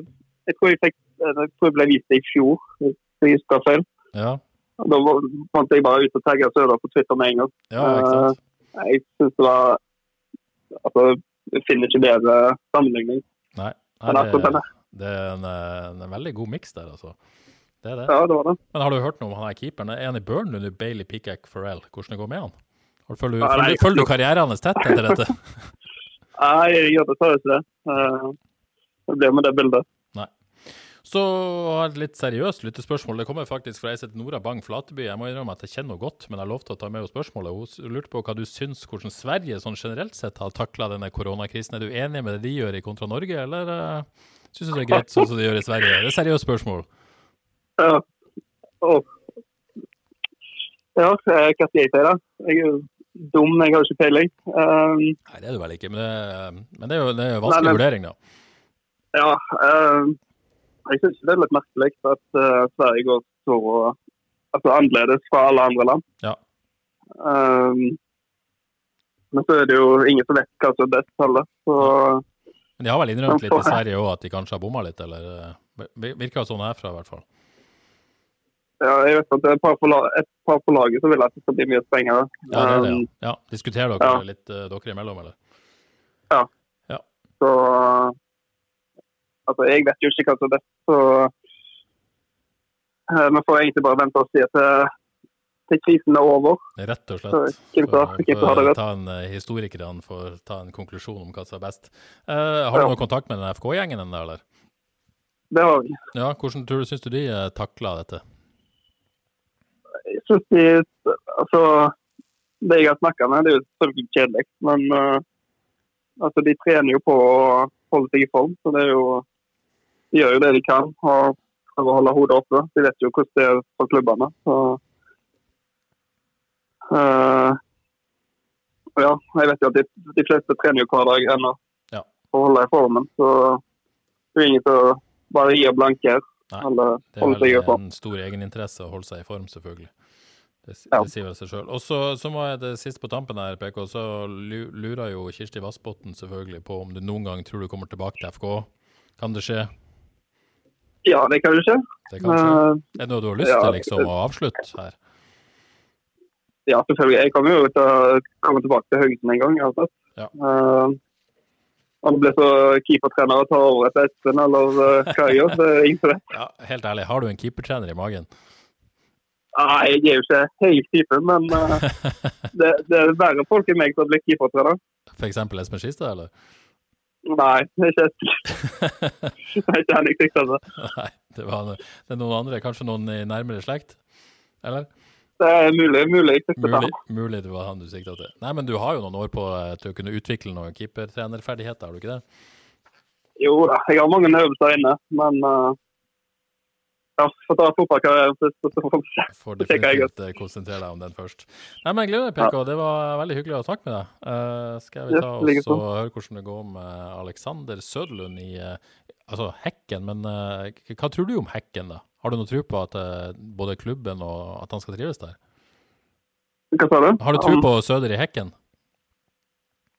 jeg, 0.49 0.57
tror 0.57 0.73
jeg, 0.73 0.79
fikk, 0.83 0.97
jeg 1.23 1.37
tror 1.37 1.69
jeg 1.69 1.77
ble 1.77 1.87
vist 1.93 2.11
det 2.11 2.19
i 2.19 2.25
fjor, 2.33 2.59
hvis 2.83 2.97
jeg 3.23 3.37
husker 3.37 3.63
feil. 3.67 3.85
Ja. 4.17 4.35
Da 4.77 4.99
fant 5.55 5.71
jeg 5.73 5.85
bare 5.87 6.05
ut 6.05 6.19
og 6.19 6.23
tagge 6.27 6.51
Søder 6.53 6.77
på 6.81 6.91
Twitter 6.91 7.17
med 7.17 7.31
en 7.31 7.41
gang. 7.43 7.53
Ja, 7.73 7.87
ikke 7.97 8.11
sant? 8.11 8.43
Uh, 8.75 8.83
jeg 8.91 9.03
syns 9.17 9.37
det 9.39 9.47
var 9.47 9.77
Altså, 10.83 11.01
jeg 11.55 11.63
finner 11.63 11.87
ikke 11.87 12.01
bedre 12.03 12.33
sammenligning. 12.75 13.21
Nei, 13.55 13.69
Nei 14.03 14.23
det, 14.27 14.49
det, 14.99 15.07
er 15.07 15.29
en, 15.31 15.45
en 16.03 16.11
veldig 16.11 16.33
god 16.35 16.51
miks 16.51 16.75
der, 16.75 16.89
altså. 16.91 17.13
Det 17.87 17.93
er 17.93 17.99
det. 18.01 18.07
Ja, 18.11 18.23
det 18.27 18.35
var 18.35 18.49
det. 18.49 18.55
Men 18.75 18.83
har 18.83 18.91
du 18.91 18.99
hørt 18.99 19.21
noe 19.21 19.31
om 19.31 19.39
han 19.39 19.47
er 19.47 19.55
keeperen? 19.55 19.91
Er 19.95 20.09
han 20.09 20.19
i 20.19 20.23
Burnley 20.27 20.59
nå, 20.59 20.71
Bailey 20.75 21.07
Pickack 21.07 21.47
Farrell? 21.47 21.79
Hvordan 21.87 22.15
det 22.15 22.19
går 22.19 22.31
med 22.33 22.47
han? 22.47 22.55
Følger 23.15 23.77
følger 23.79 24.01
du 24.01 24.07
karrieren 24.09 24.51
hans 24.51 24.63
tett 24.63 24.79
etter 24.83 25.05
dette? 25.07 25.27
nei, 26.43 26.65
jeg 26.73 26.89
gjør 26.97 27.05
dessverre 27.13 27.37
ikke 27.39 27.53
det. 27.53 27.61
Uh, 27.87 28.33
det 29.07 29.15
blir 29.21 29.37
med 29.37 29.47
det 29.47 29.53
bildet. 29.55 29.87
Nei. 30.19 30.27
Så 31.07 31.21
har 31.77 31.87
et 31.87 32.01
litt 32.01 32.19
seriøst 32.19 32.65
lyttespørsmål. 32.67 33.21
Det 33.21 33.27
kommer 33.29 33.47
faktisk 33.47 33.85
fra 33.85 33.93
ei 33.93 34.01
som 34.01 34.11
Nora 34.19 34.41
Bang 34.43 34.59
Flateby. 34.65 35.05
Jeg 35.07 35.15
må 35.21 35.29
innrømme 35.29 35.55
at 35.55 35.63
jeg 35.63 35.77
kjenner 35.77 35.95
henne 35.95 36.03
godt, 36.03 36.27
men 36.27 36.35
jeg 36.35 36.43
har 36.43 36.51
lovt 36.51 36.73
å 36.73 36.75
ta 36.75 36.91
med 36.91 36.99
henne 36.99 37.13
spørsmålet. 37.13 37.79
Hun 37.79 37.95
lurte 37.95 38.11
på 38.11 38.25
hva 38.27 38.35
du 38.35 38.43
syns 38.43 38.83
hvordan 38.91 39.15
Sverige 39.15 39.61
sånn 39.63 39.79
generelt 39.79 40.19
sett 40.19 40.43
har 40.43 40.51
takla 40.51 40.91
denne 40.91 41.07
koronakrisen. 41.15 41.79
Er 41.79 41.87
du 41.87 41.95
enig 41.95 42.25
med 42.27 42.35
det 42.35 42.43
de 42.43 42.57
gjør 42.57 42.75
i 42.75 42.83
kontra 42.83 43.07
Norge, 43.07 43.39
eller 43.47 43.71
uh, 43.71 44.29
syns 44.51 44.67
du 44.67 44.75
det 44.75 44.83
er 44.83 44.91
greit 44.91 45.15
sånn 45.15 45.31
som 45.31 45.39
de 45.39 45.47
gjør 45.47 45.61
i 45.61 45.67
Sverige? 45.69 45.95
Det 45.95 46.03
er 46.03 46.11
et 46.11 46.19
seriøst 46.19 46.49
spørsmål. 46.49 46.83
Ja. 47.77 47.97
Ja, 50.97 51.09
hva 51.13 51.17
skal 51.21 51.77
jeg 51.77 51.89
si 51.89 51.89
da? 51.93 52.13
Jeg 52.47 52.61
er 52.65 52.79
dum, 53.33 53.53
jeg 53.61 53.73
har 53.73 53.81
jo 53.81 53.85
ikke 53.85 54.03
peiling. 54.03 54.31
Um, 54.49 55.03
Nei, 55.03 55.41
det 55.41 55.49
er 55.49 55.55
du 55.55 55.61
vel 55.61 55.75
ikke, 55.75 55.91
men 55.93 56.01
det, 56.01 56.63
men 56.79 56.89
det 56.89 56.97
er 56.97 57.03
jo 57.03 57.13
det 57.17 57.27
er 57.27 57.43
vanskelig 57.43 57.67
nei, 57.67 57.75
vurdering, 57.77 58.07
da. 58.07 58.13
Ja. 59.17 59.29
Um, 59.67 60.11
jeg 60.91 61.03
syns 61.03 61.21
det 61.21 61.33
er 61.33 61.41
litt 61.43 61.55
merkelig 61.55 61.93
at 62.07 62.23
uh, 62.39 62.65
Sverige 62.75 63.07
går 63.09 63.23
så 63.47 63.57
altså, 64.55 64.73
annerledes 64.73 65.29
fra 65.31 65.47
alle 65.51 65.69
andre 65.71 65.87
land. 65.91 66.05
Ja. 66.25 66.35
Um, 67.17 67.97
men 69.35 69.45
så 69.45 69.61
er 69.61 69.69
det 69.69 69.77
jo 69.77 69.87
ingen 70.07 70.25
som 70.27 70.37
vet 70.37 70.49
hva 70.63 70.73
som 70.73 70.87
er 70.87 70.93
best 70.97 71.13
heller. 71.21 71.47
Så, 71.67 71.77
men 72.77 72.87
de 72.87 72.93
har 72.93 73.01
vel 73.01 73.13
innrømt 73.13 73.43
litt 73.43 73.53
i 73.53 73.65
Sverige 73.65 73.99
òg 73.99 74.11
at 74.13 74.23
de 74.23 74.31
kanskje 74.33 74.55
har 74.55 74.61
bomma 74.63 74.83
litt, 74.85 75.01
eller 75.03 75.25
eh, 75.35 76.13
virker 76.21 76.47
sånn 76.47 76.63
herfra 76.63 76.93
i 76.93 76.97
hvert 76.99 77.09
fall? 77.09 77.23
Ja, 78.77 78.93
jeg 79.09 79.17
vet 79.17 79.33
at 79.33 79.41
det 79.41 79.49
er 79.49 79.57
et 79.57 79.63
par 79.63 79.75
på, 79.81 79.89
et 80.19 80.27
par 80.45 80.59
på 80.61 80.73
laget 80.75 81.01
som 81.01 81.09
vil 81.09 81.23
at 81.25 81.33
det 81.33 81.41
skal 81.41 81.55
bli 81.57 81.65
mye 81.71 81.81
strengere. 81.87 82.27
Ja, 82.51 82.61
det 82.61 82.65
det, 82.67 82.91
ja. 82.91 82.93
Um, 82.93 83.07
ja. 83.25 83.33
Diskuterer 83.53 83.95
dere 83.95 84.11
ja. 84.11 84.27
litt 84.27 84.53
uh, 84.53 84.67
dere 84.69 84.93
imellom, 84.93 85.23
eller? 85.23 85.33
Ja. 86.29 86.43
ja. 86.93 86.99
Så 87.41 87.51
Altså, 89.47 89.63
jeg 89.69 89.85
vet 89.87 90.03
jo 90.03 90.11
ikke 90.11 90.27
hva 90.27 90.35
som 90.35 90.49
er 90.49 90.53
best, 90.57 90.69
så 90.89 90.97
uh, 93.15 93.27
vi 93.31 93.43
får 93.47 93.59
egentlig 93.61 93.83
bare 93.85 93.99
vente 94.01 94.19
og 94.19 94.33
se 94.35 94.43
til, 94.43 94.89
til 95.71 95.81
krisen 95.85 96.19
er 96.19 96.31
over. 96.35 96.59
Rett 96.91 97.15
og 97.15 97.21
slett. 97.21 97.31
Så, 97.31 97.85
for, 97.87 98.17
det 98.27 98.65
rett. 98.67 98.75
Ta 98.75 98.89
en, 98.97 99.07
uh, 99.07 99.23
historikerne 99.31 100.03
får 100.03 100.41
ta 100.43 100.59
en 100.65 100.73
konklusjon 100.75 101.21
om 101.23 101.31
hva 101.31 101.47
som 101.47 101.61
er 101.61 101.63
best. 101.63 101.87
Uh, 102.27 102.67
har 102.67 102.75
du 102.75 102.89
noe 102.89 102.99
kontakt 102.99 103.31
med 103.31 103.39
den 103.39 103.55
FK-gjengen 103.55 104.03
eller? 104.03 104.43
Det 105.55 105.63
har 105.63 105.79
vi. 105.79 105.95
Ja, 106.19 106.33
Hvordan 106.35 106.67
tror 106.67 106.83
du, 106.83 106.89
syns 106.89 107.05
du 107.05 107.13
de 107.13 107.23
takla 107.55 108.01
dette? 108.01 108.19
Jeg 110.27 110.41
synes 110.41 110.45
de, 110.51 111.15
altså, 111.37 111.61
Det 112.59 112.77
jeg 112.81 112.89
har 112.89 112.97
snakka 112.99 113.27
med, 113.29 113.43
det 113.45 113.51
er 113.51 113.57
jo 113.57 113.65
selvfølgelig 113.65 114.07
kjedelig, 114.17 114.45
men 114.65 114.85
uh, 114.91 115.17
altså, 116.25 116.41
de 116.41 116.55
trener 116.63 116.95
jo 116.95 117.01
på 117.05 117.13
å 117.13 117.35
holde 117.93 118.09
seg 118.11 118.23
i 118.25 118.31
form. 118.31 118.55
så 118.61 118.73
det 118.73 118.81
er 118.85 118.89
jo, 118.91 119.03
De 120.11 120.23
gjør 120.23 120.33
jo 120.33 120.41
det 120.43 120.53
de 120.55 120.63
kan 120.65 120.89
og 120.89 121.37
prøver 121.75 121.91
å 121.91 121.97
holde 121.99 122.15
hodet 122.17 122.39
oppe. 122.41 122.63
De 122.73 122.83
vet 122.87 123.05
jo 123.05 123.11
hvordan 123.13 123.33
det 123.37 123.45
er 123.45 123.61
for 123.77 123.91
klubbene. 123.91 124.29
så 124.47 124.55
uh, 126.97 127.51
ja, 128.97 129.13
jeg 129.13 129.51
vet 129.51 129.61
jo 129.61 129.69
at 129.69 129.77
de, 129.77 129.83
de, 130.17 130.25
fleste 130.25 130.57
trener 130.57 130.81
jo 130.81 130.89
hver 130.89 131.05
dag 131.11 131.27
ennå 131.35 131.51
ja. 131.93 132.01
for 132.31 132.39
å 132.39 132.47
holde 132.47 132.65
i 132.65 132.71
formen. 132.71 133.05
Så 133.19 133.27
det 134.33 134.41
er 134.41 134.49
ingen 134.49 134.65
som 134.65 135.03
bare 135.37 135.53
gir 135.59 135.77
blanke 135.77 136.17
her. 136.17 136.25
Nei, 136.55 136.63
det 136.73 137.21
er 137.21 137.59
vel 137.59 137.71
en 137.75 137.91
stor 137.91 138.19
egeninteresse 138.23 138.85
å 138.85 138.89
holde 138.89 139.09
seg 139.09 139.21
i 139.21 139.27
form, 139.27 139.45
selvfølgelig. 139.51 139.91
Det, 140.67 140.75
det 140.91 141.11
sier 141.11 141.23
vel 141.23 141.35
seg 141.37 141.47
sjøl. 141.47 141.67
Og 141.71 141.79
så, 141.79 141.97
så, 142.19 142.27
må 142.31 142.43
jeg 142.43 142.59
det 142.59 142.73
siste 142.81 142.99
på 142.99 143.07
tampen 143.11 143.39
her, 143.39 143.55
PK, 143.59 143.77
så 143.87 144.01
lurer 144.27 145.13
jo 145.13 145.29
Kirsti 145.31 145.61
Vassbotn 145.63 146.15
selvfølgelig 146.17 146.59
på 146.67 146.81
om 146.83 146.91
du 146.91 146.99
noen 146.99 147.27
gang 147.27 147.43
tror 147.47 147.63
du 147.63 147.69
kommer 147.71 147.87
tilbake 147.87 148.19
til 148.19 148.27
FK. 148.35 148.47
Kan 149.21 149.37
det 149.37 149.45
skje? 149.47 149.63
Ja, 151.07 151.23
det 151.31 151.39
kan 151.45 151.55
jo 151.55 151.63
skje. 151.63 151.77
Det 152.11 152.19
kan 152.19 152.33
skje. 152.33 152.51
Er 152.99 153.05
det 153.05 153.11
noe 153.13 153.23
du 153.23 153.29
har 153.31 153.39
lyst 153.39 153.53
ja, 153.53 153.61
til 153.63 153.77
liksom, 153.77 154.03
å 154.03 154.17
avslutte 154.25 154.67
her? 154.75 154.97
Ja, 156.67 156.81
selvfølgelig. 156.83 157.19
Jeg 157.21 157.33
kommer 157.37 157.55
jo 157.55 157.69
til 157.71 157.87
å 157.87 158.19
komme 158.43 158.63
tilbake 158.65 158.91
til 158.91 159.05
høyden 159.05 159.33
en 159.37 159.43
gang. 159.45 159.59
Altså. 159.69 159.87
Ja. 160.19 160.27
Uh, 160.35 160.97
om 162.07 162.17
det 162.17 162.25
blir 162.25 162.35
så 162.35 162.49
keepertrener 162.89 163.45
og 163.45 163.47
tar 163.47 163.63
over 163.69 163.87
etter 163.87 164.09
Espen 164.09 164.43
eller 164.43 164.75
uh, 164.75 165.13
hva 165.13 165.29
jeg 165.31 165.39
gjør, 165.39 165.55
det 165.55 165.69
er 165.71 165.87
ingen 165.87 166.03
som 166.03 166.11
vet. 166.11 166.35
Ja, 166.35 166.49
helt 166.73 166.91
ærlig, 166.91 167.07
har 167.07 167.23
du 167.23 167.31
en 167.31 167.39
keepertrener 167.39 167.95
i 167.95 167.97
magen? 167.97 168.27
Nei, 169.57 169.85
jeg 169.89 170.11
er 170.11 170.19
jo 170.19 170.23
ikke 170.25 170.41
helt 170.61 170.91
typen, 170.93 171.23
men 171.25 171.47
uh, 171.49 171.87
det, 172.59 172.73
det, 172.89 172.99
er 172.99 173.15
verre 173.17 173.45
folk 173.49 173.69
enn 173.71 173.79
meg 173.79 173.95
som 173.95 174.05
har 174.05 174.11
blitt 174.11 174.27
keepertrener. 174.29 174.77
F.eks. 175.15 175.39
Espen 175.41 175.81
Skistad, 175.81 176.11
eller? 176.13 176.29
Nei, 177.27 177.63
ikke 177.89 178.05
ikke 179.81 179.95
han 179.97 180.07
jeg 180.07 180.19
sikta. 180.21 180.45
Nei, 180.47 181.09
det, 181.35 181.47
var, 181.47 181.73
det 181.73 182.15
er 182.15 182.19
noen 182.21 182.37
andre, 182.43 182.61
kanskje 182.63 182.87
noen 182.87 183.09
i 183.11 183.23
nærmere 183.27 183.63
slekt? 183.65 183.97
Eller? 184.65 184.85
Det 185.37 185.49
er 185.53 185.73
mulig, 185.75 186.03
mulig 186.09 186.37
jeg 186.37 186.45
sikta 186.47 186.61
til 186.61 186.77
Mulig, 186.77 187.01
mulig 187.17 187.41
det 187.45 187.51
var 187.53 187.67
han 187.69 187.81
du 187.81 187.89
sikta 187.89 188.15
til. 188.17 188.29
Nei, 188.41 188.53
men 188.57 188.69
du 188.69 188.77
har 188.81 188.97
jo 188.97 189.03
noen 189.03 189.19
år 189.23 189.33
på 189.33 189.43
deg 189.49 189.81
til 189.81 189.91
å 189.91 189.97
kunne 189.97 190.13
utvikle 190.17 190.53
noen 190.53 190.77
keepertrenerferdigheter, 190.77 191.89
har 191.89 191.93
du 191.93 192.01
ikke 192.01 192.15
det? 192.15 192.21
Jo 193.41 193.57
da, 193.69 193.81
jeg 193.89 194.01
har 194.01 194.09
mange 194.09 194.31
øvelser 194.33 194.77
inne, 194.79 194.95
men 195.19 195.43
uh, 195.45 195.75
ja, 197.17 197.25
får 197.47 197.57
ta 197.57 197.67
fotballkarrieren 197.73 198.35
først. 198.37 198.57
får 199.41 199.59
definitivt 199.61 200.21
eh, 200.21 200.33
konsentrere 200.37 200.83
deg 200.83 200.93
om 200.93 200.99
den 201.01 201.15
først. 201.17 201.47
Nei, 201.81 201.89
men 201.89 202.03
jeg 202.03 202.11
gleder 202.11 202.27
meg, 202.27 202.35
PK. 202.37 202.57
Det 202.67 202.75
var 202.77 203.15
veldig 203.23 203.37
hyggelig 203.39 203.55
å 203.57 203.65
snakke 203.65 203.87
med 203.87 203.95
deg. 203.95 204.11
Uh, 204.21 204.75
skal 204.85 205.09
vi 205.09 205.21
ta 205.23 205.31
yes, 205.49 205.69
og 205.73 205.81
høre 205.85 206.11
hvordan 206.13 206.39
det 206.39 206.43
går 206.45 206.67
med 206.75 206.91
Alexander 207.15 207.81
Søderlund 207.81 208.43
i 208.43 208.51
uh, 208.61 208.75
altså 209.25 209.49
Hekken. 209.63 210.05
Men 210.11 210.21
uh, 210.29 210.93
hva 210.93 211.09
tror 211.13 211.29
du 211.29 211.33
om 211.41 211.49
Hekken, 211.49 211.89
da? 211.95 212.03
Har 212.21 212.33
du 212.33 212.37
noe 212.37 212.49
tro 212.49 212.61
på 212.65 212.83
at 212.83 212.97
både 213.37 213.77
klubben 213.81 214.21
og 214.25 214.61
at 214.61 214.73
han 214.73 214.83
skal 214.83 214.97
trives 214.97 215.21
der? 215.21 215.33
Hva 216.77 216.89
sa 216.91 217.01
du? 217.01 217.09
Har 217.23 217.33
du 217.33 217.41
tro 217.41 217.57
på 217.63 217.73
Søder 217.85 218.13
i 218.13 218.19
Hekken? 218.19 218.53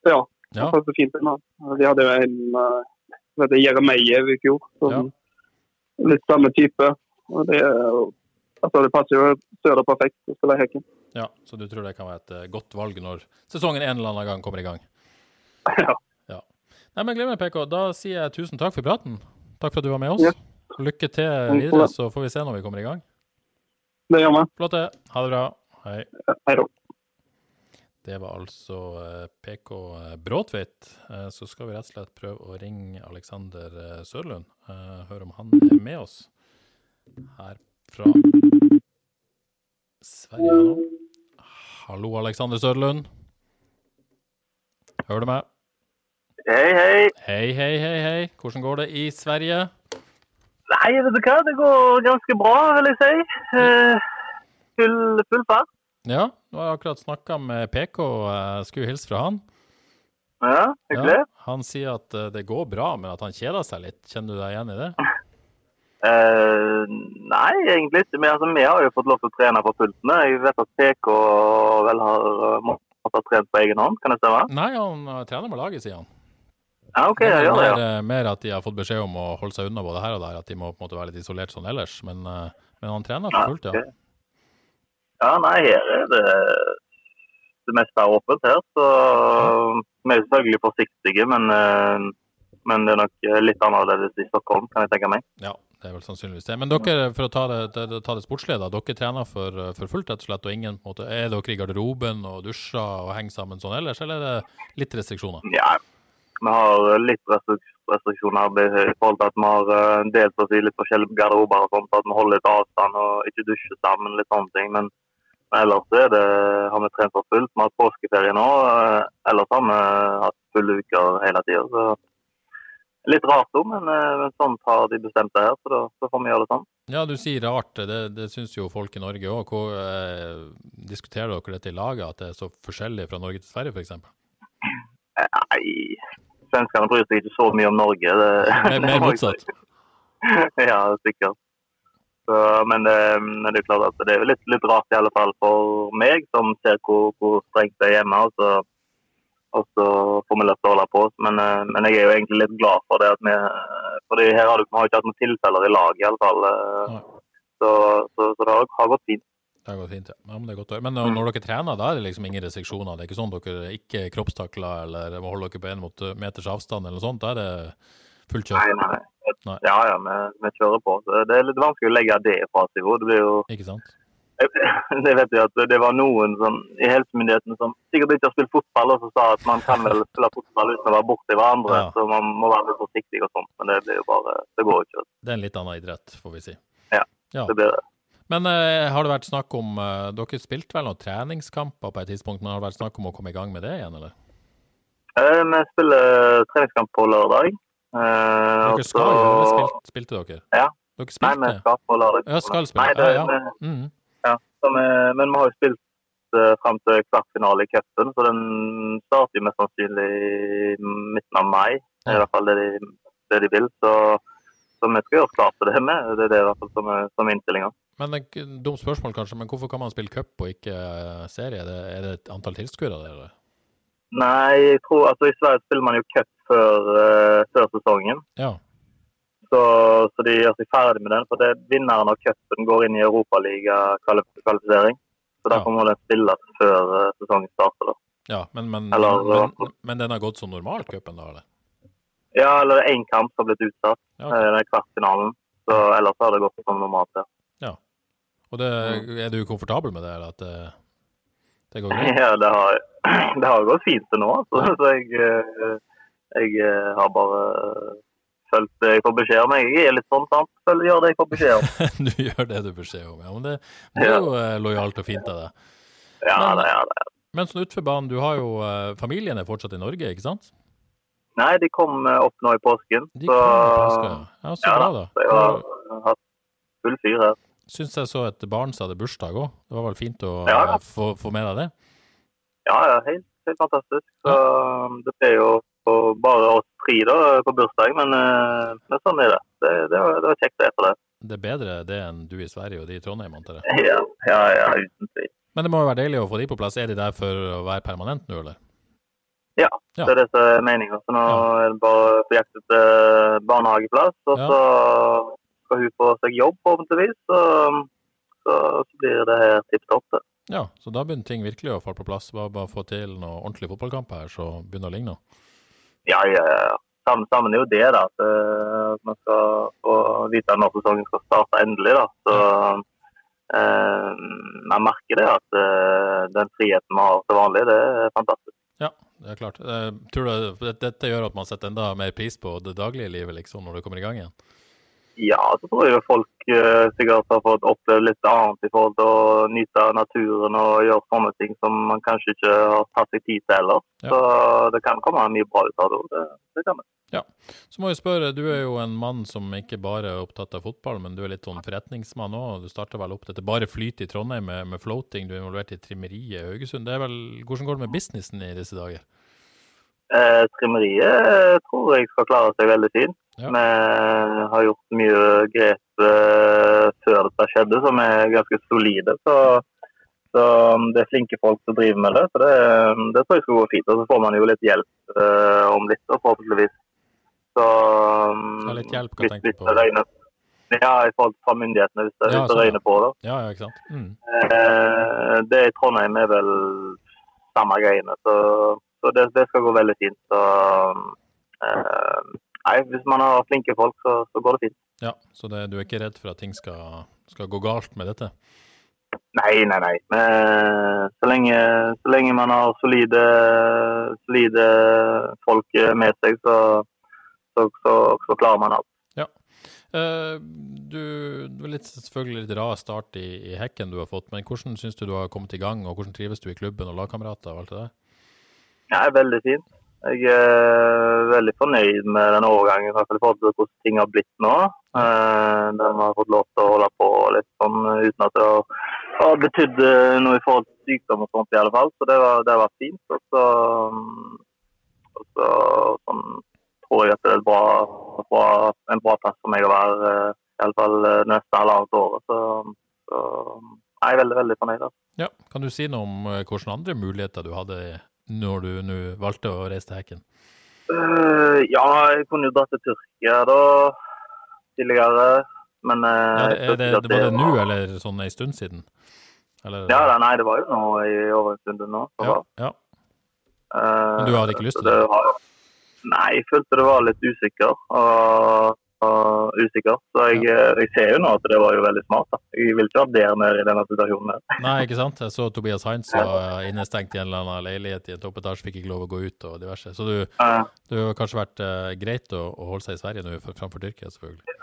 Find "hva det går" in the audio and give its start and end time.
51.25-52.05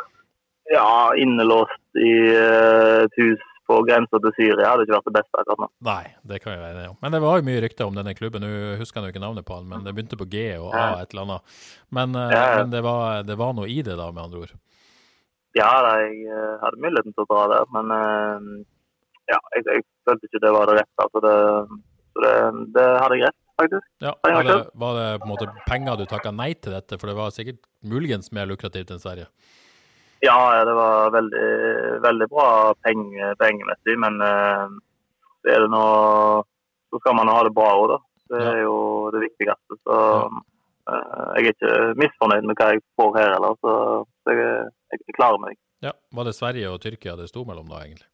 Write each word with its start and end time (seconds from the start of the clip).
ja, 0.75 0.87
innelåst 1.21 2.01
i 2.01 2.13
uh, 2.35 3.05
et 3.05 3.21
hus 3.21 3.51
på 3.65 3.77
grensa 3.87 4.19
til 4.21 4.33
Syria 4.37 4.71
hadde 4.71 4.85
ikke 4.85 4.95
vært 4.97 5.07
det 5.09 5.15
beste 5.15 5.39
akkurat 5.41 5.63
nå. 5.63 5.67
Nei, 5.87 6.03
det 6.29 6.37
kan 6.43 6.53
vi 6.53 6.61
være 6.61 6.75
enige 6.75 6.91
om. 6.93 6.99
Men 7.01 7.15
det 7.15 7.21
var 7.23 7.39
jo 7.39 7.45
mye 7.47 7.63
rykter 7.63 7.89
om 7.89 7.97
denne 7.97 8.13
klubben. 8.17 8.45
Nå 8.45 8.75
husker 8.81 9.01
jeg 9.01 9.15
ikke 9.15 9.23
navnet 9.23 9.47
på 9.47 9.57
den, 9.57 9.71
men 9.71 9.87
det 9.87 9.95
begynte 9.95 10.19
på 10.19 10.27
G 10.29 10.43
og 10.59 10.69
A 10.75 10.85
et 11.01 11.15
eller 11.15 11.25
annet. 11.25 11.57
Men, 11.97 12.15
eh, 12.19 12.35
Ja, 12.35 12.43
ja. 12.43 12.59
men 12.61 12.75
det, 12.75 12.83
var, 12.85 13.23
det 13.25 13.37
var 13.41 13.57
noe 13.57 13.71
i 13.71 13.79
det, 13.81 13.97
da, 13.97 14.11
med 14.13 14.23
andre 14.27 14.45
ord. 14.45 14.53
Ja, 15.55 15.71
da, 15.85 15.95
jeg 16.03 16.27
eh, 16.27 16.53
hadde 16.61 16.83
muligheten 16.83 17.15
til 17.15 17.25
å 17.25 17.29
dra 17.31 17.47
der, 17.53 17.67
men 17.73 17.95
eh, 17.95 18.47
ja, 19.31 19.41
jeg, 19.55 19.65
jeg 19.71 19.85
følte 20.05 20.29
ikke 20.29 20.43
det 20.45 20.53
var 20.53 20.69
det 20.69 20.77
rette. 20.81 21.09
Så 21.09 21.25
det, 21.25 21.35
så 22.13 22.25
det, 22.25 22.35
det 22.77 22.87
hadde 23.01 23.19
jeg 23.19 23.27
rett, 23.29 23.41
faktisk. 23.63 23.91
Ja, 24.03 24.15
det, 24.21 24.61
var 24.85 24.99
det 24.99 25.09
på 25.23 25.29
en 25.29 25.33
måte 25.33 25.51
penger 25.65 26.01
du 26.01 26.05
takka 26.11 26.35
nei 26.35 26.51
til 26.53 26.75
dette, 26.75 26.99
for 27.01 27.09
det 27.09 27.17
var 27.17 27.33
sikkert 27.33 27.63
muligens 27.81 28.29
mer 28.35 28.49
lukrativt 28.51 28.93
enn 28.93 29.01
Sverige? 29.01 29.31
Ja, 30.25 30.39
det 30.65 30.73
var 30.77 31.13
veldig, 31.13 31.47
veldig 32.05 32.27
bra 32.31 32.49
penge, 32.85 33.31
pengemessig, 33.41 33.95
men 34.01 34.17
eh, 34.25 34.65
så 35.41 35.53
er 35.53 35.65
det 35.65 35.71
nå 35.73 35.85
Så 36.89 37.01
skal 37.01 37.15
man 37.17 37.29
ha 37.29 37.39
det 37.43 37.53
bra 37.53 37.69
òg, 37.75 37.89
da. 37.91 37.97
Det 38.31 38.41
er 38.49 38.59
jo 38.63 38.75
det 39.13 39.21
viktigste. 39.25 39.77
Så 39.83 39.97
eh, 40.89 41.23
jeg 41.37 41.49
er 41.49 41.53
ikke 41.53 41.77
misfornøyd 42.01 42.47
med 42.47 42.57
hva 42.57 42.71
jeg 42.73 42.83
får 42.97 43.17
her 43.19 43.33
heller, 43.35 43.57
så, 43.61 43.73
jeg, 44.31 44.67
jeg 44.95 45.17
klarer 45.17 45.41
meg. 45.43 45.57
Ja, 45.83 45.91
Var 46.15 46.29
det 46.29 46.37
Sverige 46.37 46.71
og 46.71 46.79
Tyrkia 46.81 47.17
det 47.19 47.27
sto 47.29 47.43
mellom 47.45 47.67
da, 47.69 47.81
egentlig? 47.83 48.07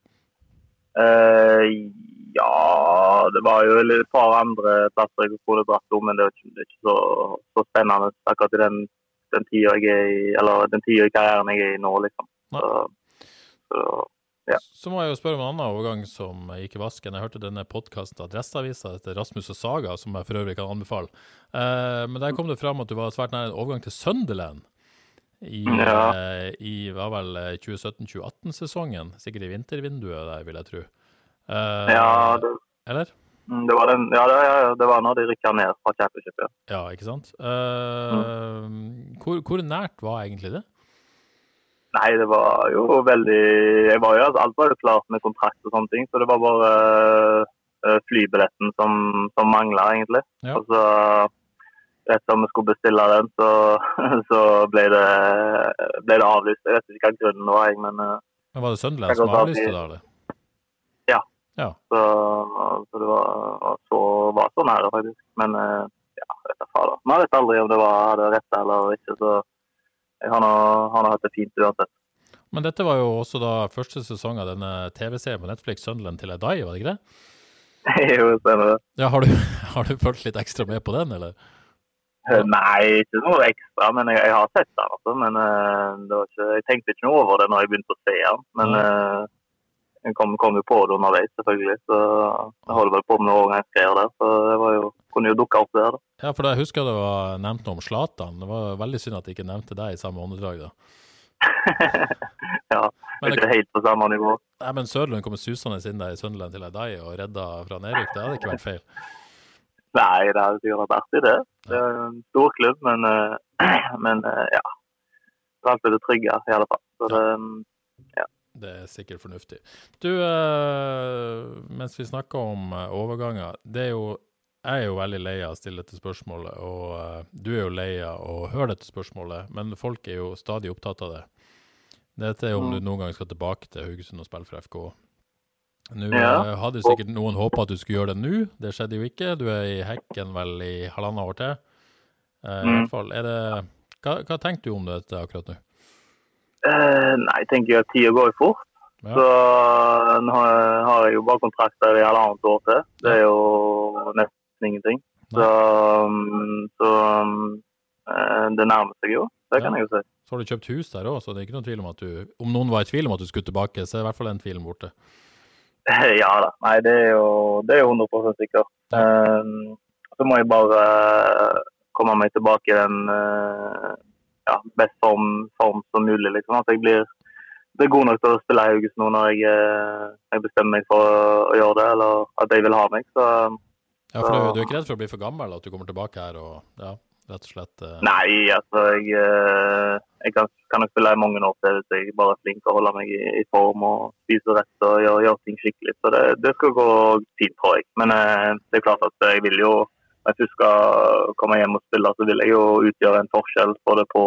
Eh, 1.00 1.68
ja, 2.36 3.30
det 3.36 3.44
var 3.46 3.64
jo 3.68 3.78
et 3.84 4.10
par 4.12 4.34
andre 4.40 4.74
plasser 4.96 5.28
jeg 5.28 5.40
skulle 5.40 5.68
dratt 5.68 5.96
om, 5.96 6.04
men 6.08 6.18
det 6.18 6.26
er 6.26 6.34
ikke, 6.34 6.52
det 6.56 6.64
er 6.64 6.68
ikke 6.68 6.90
så, 6.90 6.98
så 7.54 7.66
spennende 7.70 8.12
akkurat 8.32 8.58
i 8.58 8.62
den, 8.64 8.82
den 9.36 9.46
tida 9.50 9.76
jeg 9.80 9.92
er 9.92 10.10
i, 10.14 10.24
eller 10.42 10.72
den 10.72 10.84
tida 10.86 11.08
i 11.08 11.14
karrieren 11.14 11.52
jeg 11.54 11.68
er 11.68 11.78
i 11.78 11.84
nå, 11.84 11.94
liksom. 12.08 12.28
Så, 12.52 12.66
så 13.72 13.86
så 14.60 14.92
må 14.92 15.02
jeg 15.04 15.12
jo 15.12 15.20
spørre 15.20 15.38
om 15.38 15.44
en 15.44 15.50
annen 15.52 15.64
overgang 15.64 16.02
som 16.10 16.50
gikk 16.60 16.76
i 16.76 16.82
vasken. 16.82 17.16
Jeg 17.16 17.24
hørte 17.24 17.42
denne 17.42 17.64
podkasten 17.70 18.24
Adresseavisa 18.26 18.96
etter 18.98 19.16
Rasmus 19.16 19.52
og 19.54 19.58
Saga, 19.58 19.94
som 20.00 20.18
jeg 20.18 20.28
for 20.28 20.40
øvrig 20.42 20.58
kan 20.58 20.72
anbefale. 20.72 21.12
Uh, 21.54 22.10
men 22.10 22.20
der 22.24 22.34
kom 22.36 22.50
det 22.50 22.60
fram 22.60 22.82
at 22.84 22.90
du 22.90 22.98
var 22.98 23.14
svært 23.16 23.36
nær 23.36 23.50
en 23.50 23.56
overgang 23.56 23.84
til 23.86 23.94
Sunderland. 23.96 24.66
I, 25.42 25.64
ja. 25.66 26.02
uh, 26.10 26.50
i 26.58 26.90
var 26.96 27.14
vel 27.14 27.40
2017-2018-sesongen. 27.64 29.14
Sikkert 29.22 29.48
i 29.48 29.54
vintervinduet 29.54 30.34
der, 30.34 30.44
vil 30.48 30.60
jeg 30.60 30.70
tro. 30.72 30.84
Uh, 31.52 31.94
ja, 31.94 32.12
det, 32.42 32.52
eller? 32.90 33.14
Mm, 33.50 33.64
det 33.68 33.76
var, 33.76 33.90
den, 33.90 34.04
ja, 34.14 34.26
det, 34.30 34.42
det 34.80 34.88
var 34.88 35.02
når 35.04 35.18
de 35.18 35.24
rykka 35.32 35.52
ned 35.58 35.74
fra 35.82 35.96
championship, 35.98 36.36
ja. 36.44 36.50
Ja, 36.72 36.82
ikke 36.94 37.08
sant. 37.08 37.32
Mm. 37.40 39.18
Hvor, 39.24 39.42
hvor 39.48 39.64
nært 39.66 40.04
var 40.06 40.22
egentlig 40.24 40.54
det? 40.60 40.64
Nei, 41.98 42.12
det 42.16 42.28
var 42.32 42.70
jo 42.72 43.02
veldig 43.04 43.42
jeg 43.90 44.00
var 44.04 44.16
jo, 44.16 44.28
Alt 44.40 44.56
var 44.60 44.72
jo 44.72 44.80
klart 44.80 45.04
med 45.12 45.24
kontrakt 45.26 45.60
og 45.68 45.74
sånne 45.76 45.92
ting, 45.92 46.08
så 46.08 46.22
det 46.22 46.28
var 46.30 46.40
bare 46.40 46.72
uh, 47.84 47.98
flybilletten 48.08 48.72
som, 48.80 48.94
som 49.36 49.52
mangla, 49.52 49.90
egentlig. 49.98 50.24
Ja. 50.48 50.56
Og 50.56 50.70
så 50.72 50.84
rett 52.12 52.24
som 52.32 52.44
vi 52.44 52.50
skulle 52.52 52.72
bestille 52.72 53.08
den, 53.12 53.28
så, 53.40 53.50
så 54.32 54.40
ble, 54.72 54.86
det, 54.94 55.04
ble, 56.08 56.16
det, 56.16 56.30
avlyst. 56.30 56.64
Jeg 56.64 56.78
vet 56.78 56.96
ikke 56.96 57.12
hva 57.12 57.20
grunnen 57.26 57.52
var, 57.52 57.68
jeg, 57.68 57.82
men 57.88 58.06
uh, 58.06 58.16
Men 58.56 58.66
Var 58.66 58.74
det 58.74 58.82
Sunderland 58.86 59.20
som 59.20 59.36
avlyste 59.42 59.68
det, 59.68 59.84
eller? 59.84 60.08
Ja. 61.60 61.70
Så, 61.92 62.02
så, 62.92 63.00
det 63.00 63.08
var 63.08 63.80
så, 63.90 64.00
var 64.38 64.54
så 64.56 64.66
nære, 64.68 64.92
faktisk. 64.94 65.20
Men 65.42 65.56
uh, 65.58 65.88
ja, 66.20 66.28
vet 66.48 66.64
jeg 66.64 66.70
fader. 66.72 67.02
Man 67.10 67.24
vet 67.24 67.40
aldri 67.40 67.60
om 67.62 67.72
det 67.72 67.80
var, 67.82 67.98
hadde 68.14 68.30
rett 68.36 68.60
eller 68.60 68.94
ikke. 68.98 69.18
så 69.20 69.34
han 70.22 70.46
har, 70.46 70.54
nå, 70.54 70.88
har 70.96 71.12
hatt 71.16 71.26
det 71.26 71.34
fint 71.36 71.62
uansett. 71.64 71.92
Men 72.52 72.66
dette 72.66 72.86
var 72.86 73.00
jo 73.00 73.08
også 73.22 73.40
da 73.42 73.54
første 73.72 74.04
sesong 74.04 74.42
av 74.42 74.50
denne 74.52 74.72
TV-serien 74.98 75.40
på 75.42 75.50
Netflix, 75.50 75.86
'Sunderland 75.86 76.20
til 76.20 76.34
I 76.34 76.38
die', 76.38 76.66
var 76.68 76.76
det 76.76 76.82
ikke 76.82 76.92
det? 76.92 77.00
jo, 78.20 78.28
stemmer 78.44 78.74
det. 78.74 78.78
Ja, 79.02 79.10
har, 79.14 79.26
du, 79.26 79.32
har 79.74 79.88
du 79.88 79.98
fulgt 79.98 80.26
litt 80.28 80.38
ekstra 80.38 80.68
med 80.70 80.84
på 80.86 80.94
den, 80.96 81.16
eller? 81.18 81.34
Nei, 82.30 83.02
ikke 83.02 83.22
noe 83.26 83.48
ekstra, 83.48 83.88
men 83.98 84.12
jeg, 84.14 84.20
jeg 84.28 84.36
har 84.36 84.50
sett 84.54 84.70
den. 84.70 84.92
Altså, 84.98 85.14
men 85.18 85.40
uh, 85.42 86.22
ikke, 86.28 86.50
jeg 86.60 86.66
tenkte 86.68 86.94
ikke 86.94 87.08
noe 87.08 87.24
over 87.24 87.42
det 87.42 87.48
når 87.50 87.64
jeg 87.64 87.72
begynte 87.72 87.96
å 87.96 88.02
se 88.04 88.18
den. 88.20 88.44
Men 88.60 88.76
uh, 88.78 89.24
jeg 90.02 90.16
kom, 90.18 90.34
kom, 90.42 90.58
jo 90.58 90.64
på 90.66 90.80
det 90.90 90.96
underveis, 90.98 91.30
selvfølgelig. 91.38 91.78
Så 91.86 91.98
jeg 92.00 92.78
holder 92.78 92.96
vel 92.96 93.06
på 93.06 93.18
med 93.22 93.30
noen 93.30 93.68
greier 93.76 93.94
der. 94.00 94.10
Så 94.18 94.32
det 94.48 94.58
var 94.64 94.76
jo 94.80 94.90
kunne 95.12 95.32
jo 95.34 95.38
dukke 95.38 95.62
opp 95.62 95.72
der, 95.76 95.94
da. 95.96 96.02
Ja, 96.24 96.32
for 96.38 96.48
jeg 96.48 96.62
husker 96.62 96.88
det 96.88 96.96
var 96.96 97.40
nevnt 97.44 97.68
noe 97.68 97.78
om 97.78 97.84
Zlatan. 97.84 98.40
Det 98.42 98.50
var 98.50 98.80
veldig 98.82 99.02
synd 99.04 99.20
at 99.20 99.28
de 99.28 99.36
ikke 99.36 99.48
nevnte 99.48 99.78
deg 99.78 99.96
i 99.96 100.02
samme 100.02 100.24
åndedrag, 100.24 100.66
da. 100.66 100.72
ja, 102.74 102.84
men 103.22 103.36
ikke 103.36 103.50
helt 103.52 103.70
på 103.74 103.82
samme 103.86 104.08
nivå. 104.14 104.36
Nei, 104.62 104.74
men 104.78 104.90
Sørlund 104.90 105.26
kommer 105.26 105.42
susende 105.42 105.82
inn 105.90 106.02
der 106.02 106.16
i 106.16 106.20
Sunderland 106.20 106.54
til 106.56 106.66
deg 106.68 107.00
og 107.02 107.18
redda 107.20 107.48
fra 107.68 107.82
nedrykk. 107.82 108.14
Det 108.14 108.24
hadde 108.24 108.38
ikke 108.40 108.54
vært 108.54 108.66
feil. 108.66 108.84
Nei, 109.98 110.20
det 110.32 110.40
hadde 110.40 110.62
sikkert 110.62 110.84
vært 110.86 111.00
artig, 111.02 111.24
det. 111.26 111.38
Det 111.68 111.80
er 111.80 111.98
en 112.06 112.22
stor 112.32 112.54
klubb, 112.60 112.78
men, 112.88 113.10
eh, 113.10 113.66
men 114.06 114.24
eh, 114.28 114.46
ja. 114.56 114.64
Det 115.62 115.70
er 115.70 115.76
alltid 115.76 115.94
det 115.94 116.04
trygge, 116.06 116.38
i 116.50 116.54
alle 116.56 116.70
fall. 116.72 116.82
Så 116.98 117.10
det, 117.12 117.26
ja. 118.18 118.30
Det 118.52 118.72
er 118.82 118.90
sikkert 118.92 119.22
fornuftig. 119.24 119.62
Du, 120.04 120.10
eh, 120.12 121.46
mens 121.72 121.96
vi 122.00 122.08
snakker 122.10 122.52
om 122.52 122.74
overganger, 122.74 123.56
det 123.64 123.88
er 123.88 123.94
jo 123.94 124.18
jeg 124.62 124.84
er 124.84 124.92
jo 124.92 124.98
veldig 125.00 125.20
lei 125.24 125.38
av 125.42 125.56
å 125.56 125.58
stille 125.58 125.82
dette 125.82 125.98
spørsmålet, 125.98 126.58
og 126.62 126.82
uh, 126.94 127.22
du 127.34 127.50
er 127.56 127.64
jo 127.64 127.74
lei 127.74 127.92
av 128.06 128.22
å 128.22 128.50
høre 128.52 128.76
dette 128.76 128.86
spørsmålet, 128.86 129.50
men 129.58 129.74
folk 129.80 130.06
er 130.06 130.20
jo 130.20 130.28
stadig 130.38 130.70
opptatt 130.70 131.02
av 131.02 131.16
det. 131.16 131.22
Dette 132.22 132.52
er 132.52 132.60
om 132.60 132.68
mm. 132.68 132.76
du 132.76 132.86
noen 132.86 133.02
gang 133.02 133.16
skal 133.18 133.30
tilbake 133.32 133.72
til 133.74 133.88
Haugesund 133.88 134.22
og 134.22 134.28
spille 134.30 134.46
for 134.46 134.62
FK. 134.62 134.78
Nå 135.98 136.12
ja. 136.14 136.36
uh, 136.46 136.54
hadde 136.62 136.84
sikkert 136.86 137.10
noen 137.10 137.40
håpa 137.40 137.66
at 137.66 137.74
du 137.74 137.80
skulle 137.80 138.04
gjøre 138.04 138.14
det 138.14 138.22
nå, 138.22 138.44
det 138.62 138.76
skjedde 138.78 139.02
jo 139.02 139.10
ikke. 139.10 139.34
Du 139.42 139.48
er 139.50 139.66
i 139.66 139.82
hekken 139.88 140.38
vel 140.38 140.54
i 140.68 140.76
halvannet 140.94 141.34
år 141.34 141.42
til. 141.42 141.58
Uh, 142.46 142.54
mm. 142.54 142.62
I 142.62 142.76
hvert 142.76 142.94
fall, 142.94 143.12
det, 143.18 143.36
hva, 144.06 144.18
hva 144.30 144.42
tenker 144.46 144.70
du 144.70 144.76
om 144.78 144.86
dette 144.92 145.26
akkurat 145.26 145.50
nå? 145.50 145.58
Nei, 146.66 147.38
jeg 147.42 147.50
tenker 147.50 147.82
at 147.82 147.90
tida 147.94 148.12
går 148.16 148.32
jo 148.32 148.38
fort. 148.40 148.68
Ja. 149.02 149.16
Så 149.16 149.28
nå 150.22 150.34
har 150.38 151.08
jeg 151.08 151.16
jo 151.16 151.24
bare 151.26 151.42
kontrakter 151.42 151.98
i 151.98 152.04
halvannet 152.06 152.46
år 152.46 152.60
til. 152.70 152.84
Det 153.02 153.16
er 153.16 153.24
jo 153.24 154.12
nesten 154.14 154.70
ingenting. 154.70 155.02
Så, 155.32 155.48
um, 156.06 156.68
så 156.78 156.90
um, 157.24 157.36
eh, 158.12 158.48
det 158.58 158.68
nærmer 158.68 158.92
seg 159.00 159.14
jo, 159.16 159.28
det 159.54 159.62
kan 159.64 159.78
jeg 159.78 159.86
jo 159.86 159.92
si. 159.94 160.02
Så 160.28 160.36
har 160.36 160.42
du 160.42 160.52
kjøpt 160.52 160.70
hus 160.74 160.92
der 160.92 161.08
òg, 161.08 161.22
så 161.24 161.32
det 161.32 161.42
er 161.42 161.48
ikke 161.48 161.56
noen 161.56 161.68
tvil 161.68 161.82
om 161.84 161.90
at 161.90 162.04
du 162.04 162.10
Om 162.44 162.52
noen 162.52 162.72
var 162.72 162.84
i 162.84 162.90
tvil 162.90 163.08
om 163.08 163.16
at 163.16 163.24
du 163.24 163.28
skulle 163.30 163.48
tilbake, 163.48 163.86
så 163.88 163.98
er 163.98 164.04
i 164.04 164.08
hvert 164.10 164.20
fall 164.20 164.32
den 164.32 164.44
tvilen 164.44 164.64
borte. 164.66 164.92
Ja 166.22 166.34
da. 166.44 166.52
Nei, 166.62 166.78
det 166.86 166.94
er 166.94 167.10
jo, 167.16 167.26
det 167.66 167.80
er 167.80 167.88
100 167.88 168.36
sikkert. 168.38 168.70
Ja. 168.94 169.02
Um, 169.42 169.80
så 170.20 170.28
må 170.28 170.38
jeg 170.38 170.52
bare 170.52 170.82
komme 171.98 172.14
meg 172.20 172.36
tilbake 172.36 172.70
i 172.70 172.78
den 172.78 173.08
ja, 174.50 174.62
best 174.80 174.96
form, 175.04 175.50
form, 175.62 175.84
som 175.92 176.06
mulig. 176.06 176.32
liksom. 176.32 176.56
At 176.60 176.72
jeg 176.72 176.82
blir, 176.84 177.06
blir 177.80 177.92
god 177.96 178.10
nok 178.10 178.24
til 178.24 178.36
å 178.36 178.42
spille 178.44 178.66
i 178.66 178.74
Haugesund 178.76 179.04
nå 179.04 179.12
når 179.16 179.30
jeg, 179.32 179.54
uh, 179.54 180.08
jeg, 180.34 180.46
bestemmer 180.48 180.78
meg 180.78 180.90
for 180.90 181.12
å, 181.12 181.54
gjøre 181.60 181.78
det, 181.80 181.88
eller 181.96 182.26
at 182.44 182.52
de 182.54 182.64
vil 182.66 182.80
ha 182.80 182.88
meg. 182.96 183.08
Så 183.16 183.28
ja, 184.12 184.20
for 184.20 184.34
du, 184.34 184.42
du, 184.52 184.60
er 184.60 184.68
ikke 184.68 184.80
redd 184.80 184.90
for 184.90 184.98
å 184.98 185.02
bli 185.02 185.12
for 185.12 185.22
gammel, 185.22 185.56
at 185.56 185.64
du 185.64 185.72
kommer 185.72 185.88
tilbake 185.88 186.20
her 186.20 186.40
og 186.42 186.84
ja, 186.84 186.96
rett 187.32 187.46
og 187.48 187.54
slett 187.54 187.86
uh... 187.86 187.94
Nei, 188.04 188.50
altså 188.52 188.84
jeg, 188.98 189.14
uh, 189.16 189.96
jeg 190.26 190.36
kan, 190.36 190.52
kan 190.74 190.84
nok 190.84 190.92
spille 190.92 191.14
i 191.16 191.22
mange 191.22 191.40
år 191.48 191.56
til 191.64 191.80
hvis 191.80 191.96
jeg 191.96 192.18
bare 192.20 192.36
er 192.36 192.42
flink 192.44 192.60
til 192.60 192.74
å 192.74 192.76
holde 192.80 192.92
meg 192.98 193.14
i, 193.14 193.22
i 193.40 193.46
form 193.56 193.88
og 193.88 194.12
spise 194.26 194.58
rett 194.58 194.88
og 194.90 195.00
gjøre, 195.06 195.24
gjøre 195.30 195.42
ting 195.48 195.64
skikkelig. 195.64 195.96
Så 196.02 196.14
det, 196.18 196.26
det, 196.44 196.54
skal 196.58 196.76
gå 196.76 196.92
fint, 197.40 197.58
tror 197.62 197.80
jeg. 197.80 197.88
Men 198.02 198.12
det 198.12 198.82
er 198.82 198.86
klart 198.90 199.08
at 199.08 199.32
jeg 199.32 199.46
vil 199.48 199.64
jo 199.64 199.74
Hvis 200.28 200.44
jeg 200.44 200.52
skal 200.54 201.34
komme 201.42 201.58
hjem 201.58 201.78
og 201.80 201.84
spille, 201.88 202.14
så 202.18 202.28
vil 202.30 202.44
jeg 202.44 202.54
jo 202.54 202.64
utgjøre 202.90 203.24
en 203.24 203.32
forskjell 203.34 203.74
både 203.90 204.06
på 204.14 204.24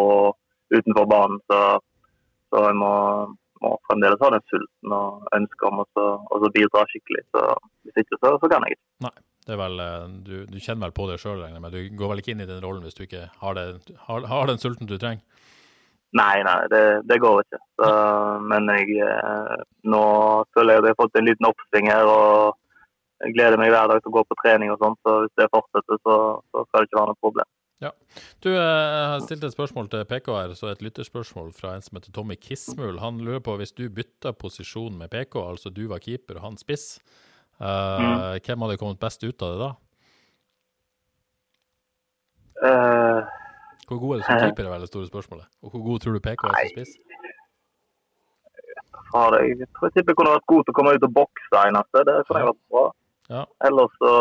utenfor 0.75 1.07
banen. 1.11 1.39
Så, 1.51 1.59
så 2.51 2.65
jeg 2.67 2.79
må, 2.81 2.95
må 3.63 3.71
fremdeles 3.87 4.23
ha 4.25 4.33
den 4.35 4.43
sulten 4.51 4.97
og 4.97 5.29
ønsket 5.37 5.69
om 5.69 5.85
å 5.85 6.51
bidra 6.57 6.83
skikkelig. 6.91 7.23
Så 7.31 7.45
hvis 7.87 8.03
ikke, 8.03 8.19
så, 8.19 8.35
så 8.41 8.51
kan 8.51 8.67
jeg 8.67 8.77
ikke. 8.77 8.85
Nei. 9.07 9.15
Det 9.45 9.59
vel, 9.59 9.75
eh, 9.77 10.05
du, 10.25 10.35
du 10.49 10.57
kjenner 10.57 10.87
vel 10.87 10.95
på 10.97 11.05
det 11.05 11.19
sjøl, 11.21 11.43
men 11.53 11.69
du 11.69 11.77
går 11.93 12.11
vel 12.11 12.21
ikke 12.21 12.33
inn 12.33 12.41
i 12.41 12.49
den 12.49 12.63
rollen 12.63 12.81
hvis 12.81 12.97
du 12.97 13.03
ikke 13.05 13.27
har, 13.43 13.53
det, 13.53 13.93
har, 14.07 14.25
har 14.25 14.49
den 14.49 14.57
sulten 14.57 14.89
du 14.89 14.95
trenger? 14.97 15.21
Nei, 16.17 16.39
nei, 16.47 16.59
det, 16.71 16.81
det 17.09 17.19
går 17.21 17.43
ikke. 17.43 17.59
Så, 17.77 17.89
men 18.49 18.71
jeg, 18.71 18.97
eh, 19.05 19.55
nå 19.91 20.03
føler 20.55 20.73
jeg 20.73 20.81
at 20.81 20.87
jeg 20.87 20.95
har 20.95 21.01
fått 21.03 21.19
en 21.19 21.27
liten 21.29 21.49
oppsving 21.49 21.91
her. 21.91 22.09
og 22.09 22.64
Jeg 23.23 23.35
gleder 23.37 23.59
meg 23.61 23.71
hver 23.71 23.91
dag 23.91 24.01
til 24.01 24.11
å 24.11 24.15
gå 24.17 24.23
på 24.27 24.37
trening 24.41 24.73
og 24.73 24.81
sånn, 24.81 24.97
så 25.05 25.19
hvis 25.23 25.35
det 25.39 25.51
fortsetter, 25.53 26.01
så, 26.03 26.15
så 26.51 26.65
skal 26.67 26.81
det 26.81 26.89
ikke 26.89 26.99
være 26.99 27.13
noe 27.13 27.23
problem. 27.23 27.51
Ja. 27.83 27.91
Du, 28.43 28.49
eh, 28.53 29.05
har 29.11 29.21
stilt 29.23 29.43
et 29.43 29.55
spørsmål 29.55 29.87
til 29.91 30.03
PK 30.09 30.27
her, 30.35 30.55
så 30.57 30.71
et 30.71 30.83
lytterspørsmål 30.83 31.53
fra 31.55 31.75
en 31.75 31.85
som 31.85 31.99
heter 31.99 32.15
Tommy 32.15 32.35
Kismul. 32.39 32.99
Han 33.03 33.21
lurer 33.23 33.43
på 33.43 33.55
hvis 33.59 33.75
du 33.75 33.87
bytta 33.91 34.35
posisjon 34.35 34.99
med 34.99 35.11
PK, 35.15 35.39
altså 35.43 35.71
du 35.71 35.85
var 35.91 36.03
keeper 36.03 36.39
og 36.39 36.49
han 36.49 36.59
spiss, 36.59 36.95
Uh, 37.55 38.01
mm. 38.01 38.39
Hvem 38.43 38.61
hadde 38.65 38.77
kommet 38.77 38.99
best 38.99 39.23
ut 39.23 39.43
av 39.45 39.51
det 39.53 39.59
da? 39.61 39.69
Uh, 42.65 43.19
hvor 43.87 43.99
god 44.01 44.15
er 44.15 44.19
du 44.19 44.25
som 44.27 44.41
keeper, 44.41 44.67
er 44.67 44.73
vel 44.73 44.83
det 44.83 44.91
store 44.91 45.07
spørsmålet. 45.07 45.47
Og 45.63 45.71
hvor 45.71 45.83
god 45.85 46.03
tror 46.03 46.17
du 46.17 46.23
PK 46.25 46.43
er 46.49 46.57
som 46.57 46.73
spiss? 46.73 46.97
Jeg 49.15 49.67
tror 49.71 49.87
jeg 49.87 49.93
tipper 49.95 50.17
kunne 50.17 50.33
vært 50.35 50.47
god 50.51 50.65
til 50.65 50.73
å 50.73 50.75
komme 50.75 50.95
ut 50.97 51.07
og 51.07 51.13
bokse 51.15 51.61
eneste. 51.61 52.03
Det 52.03 52.15
kunne 52.27 52.41
jeg 52.41 52.49
vært 52.49 52.63
bra. 52.73 52.85
Ja. 53.31 53.43
Ellers 53.67 53.93
så 54.01 54.11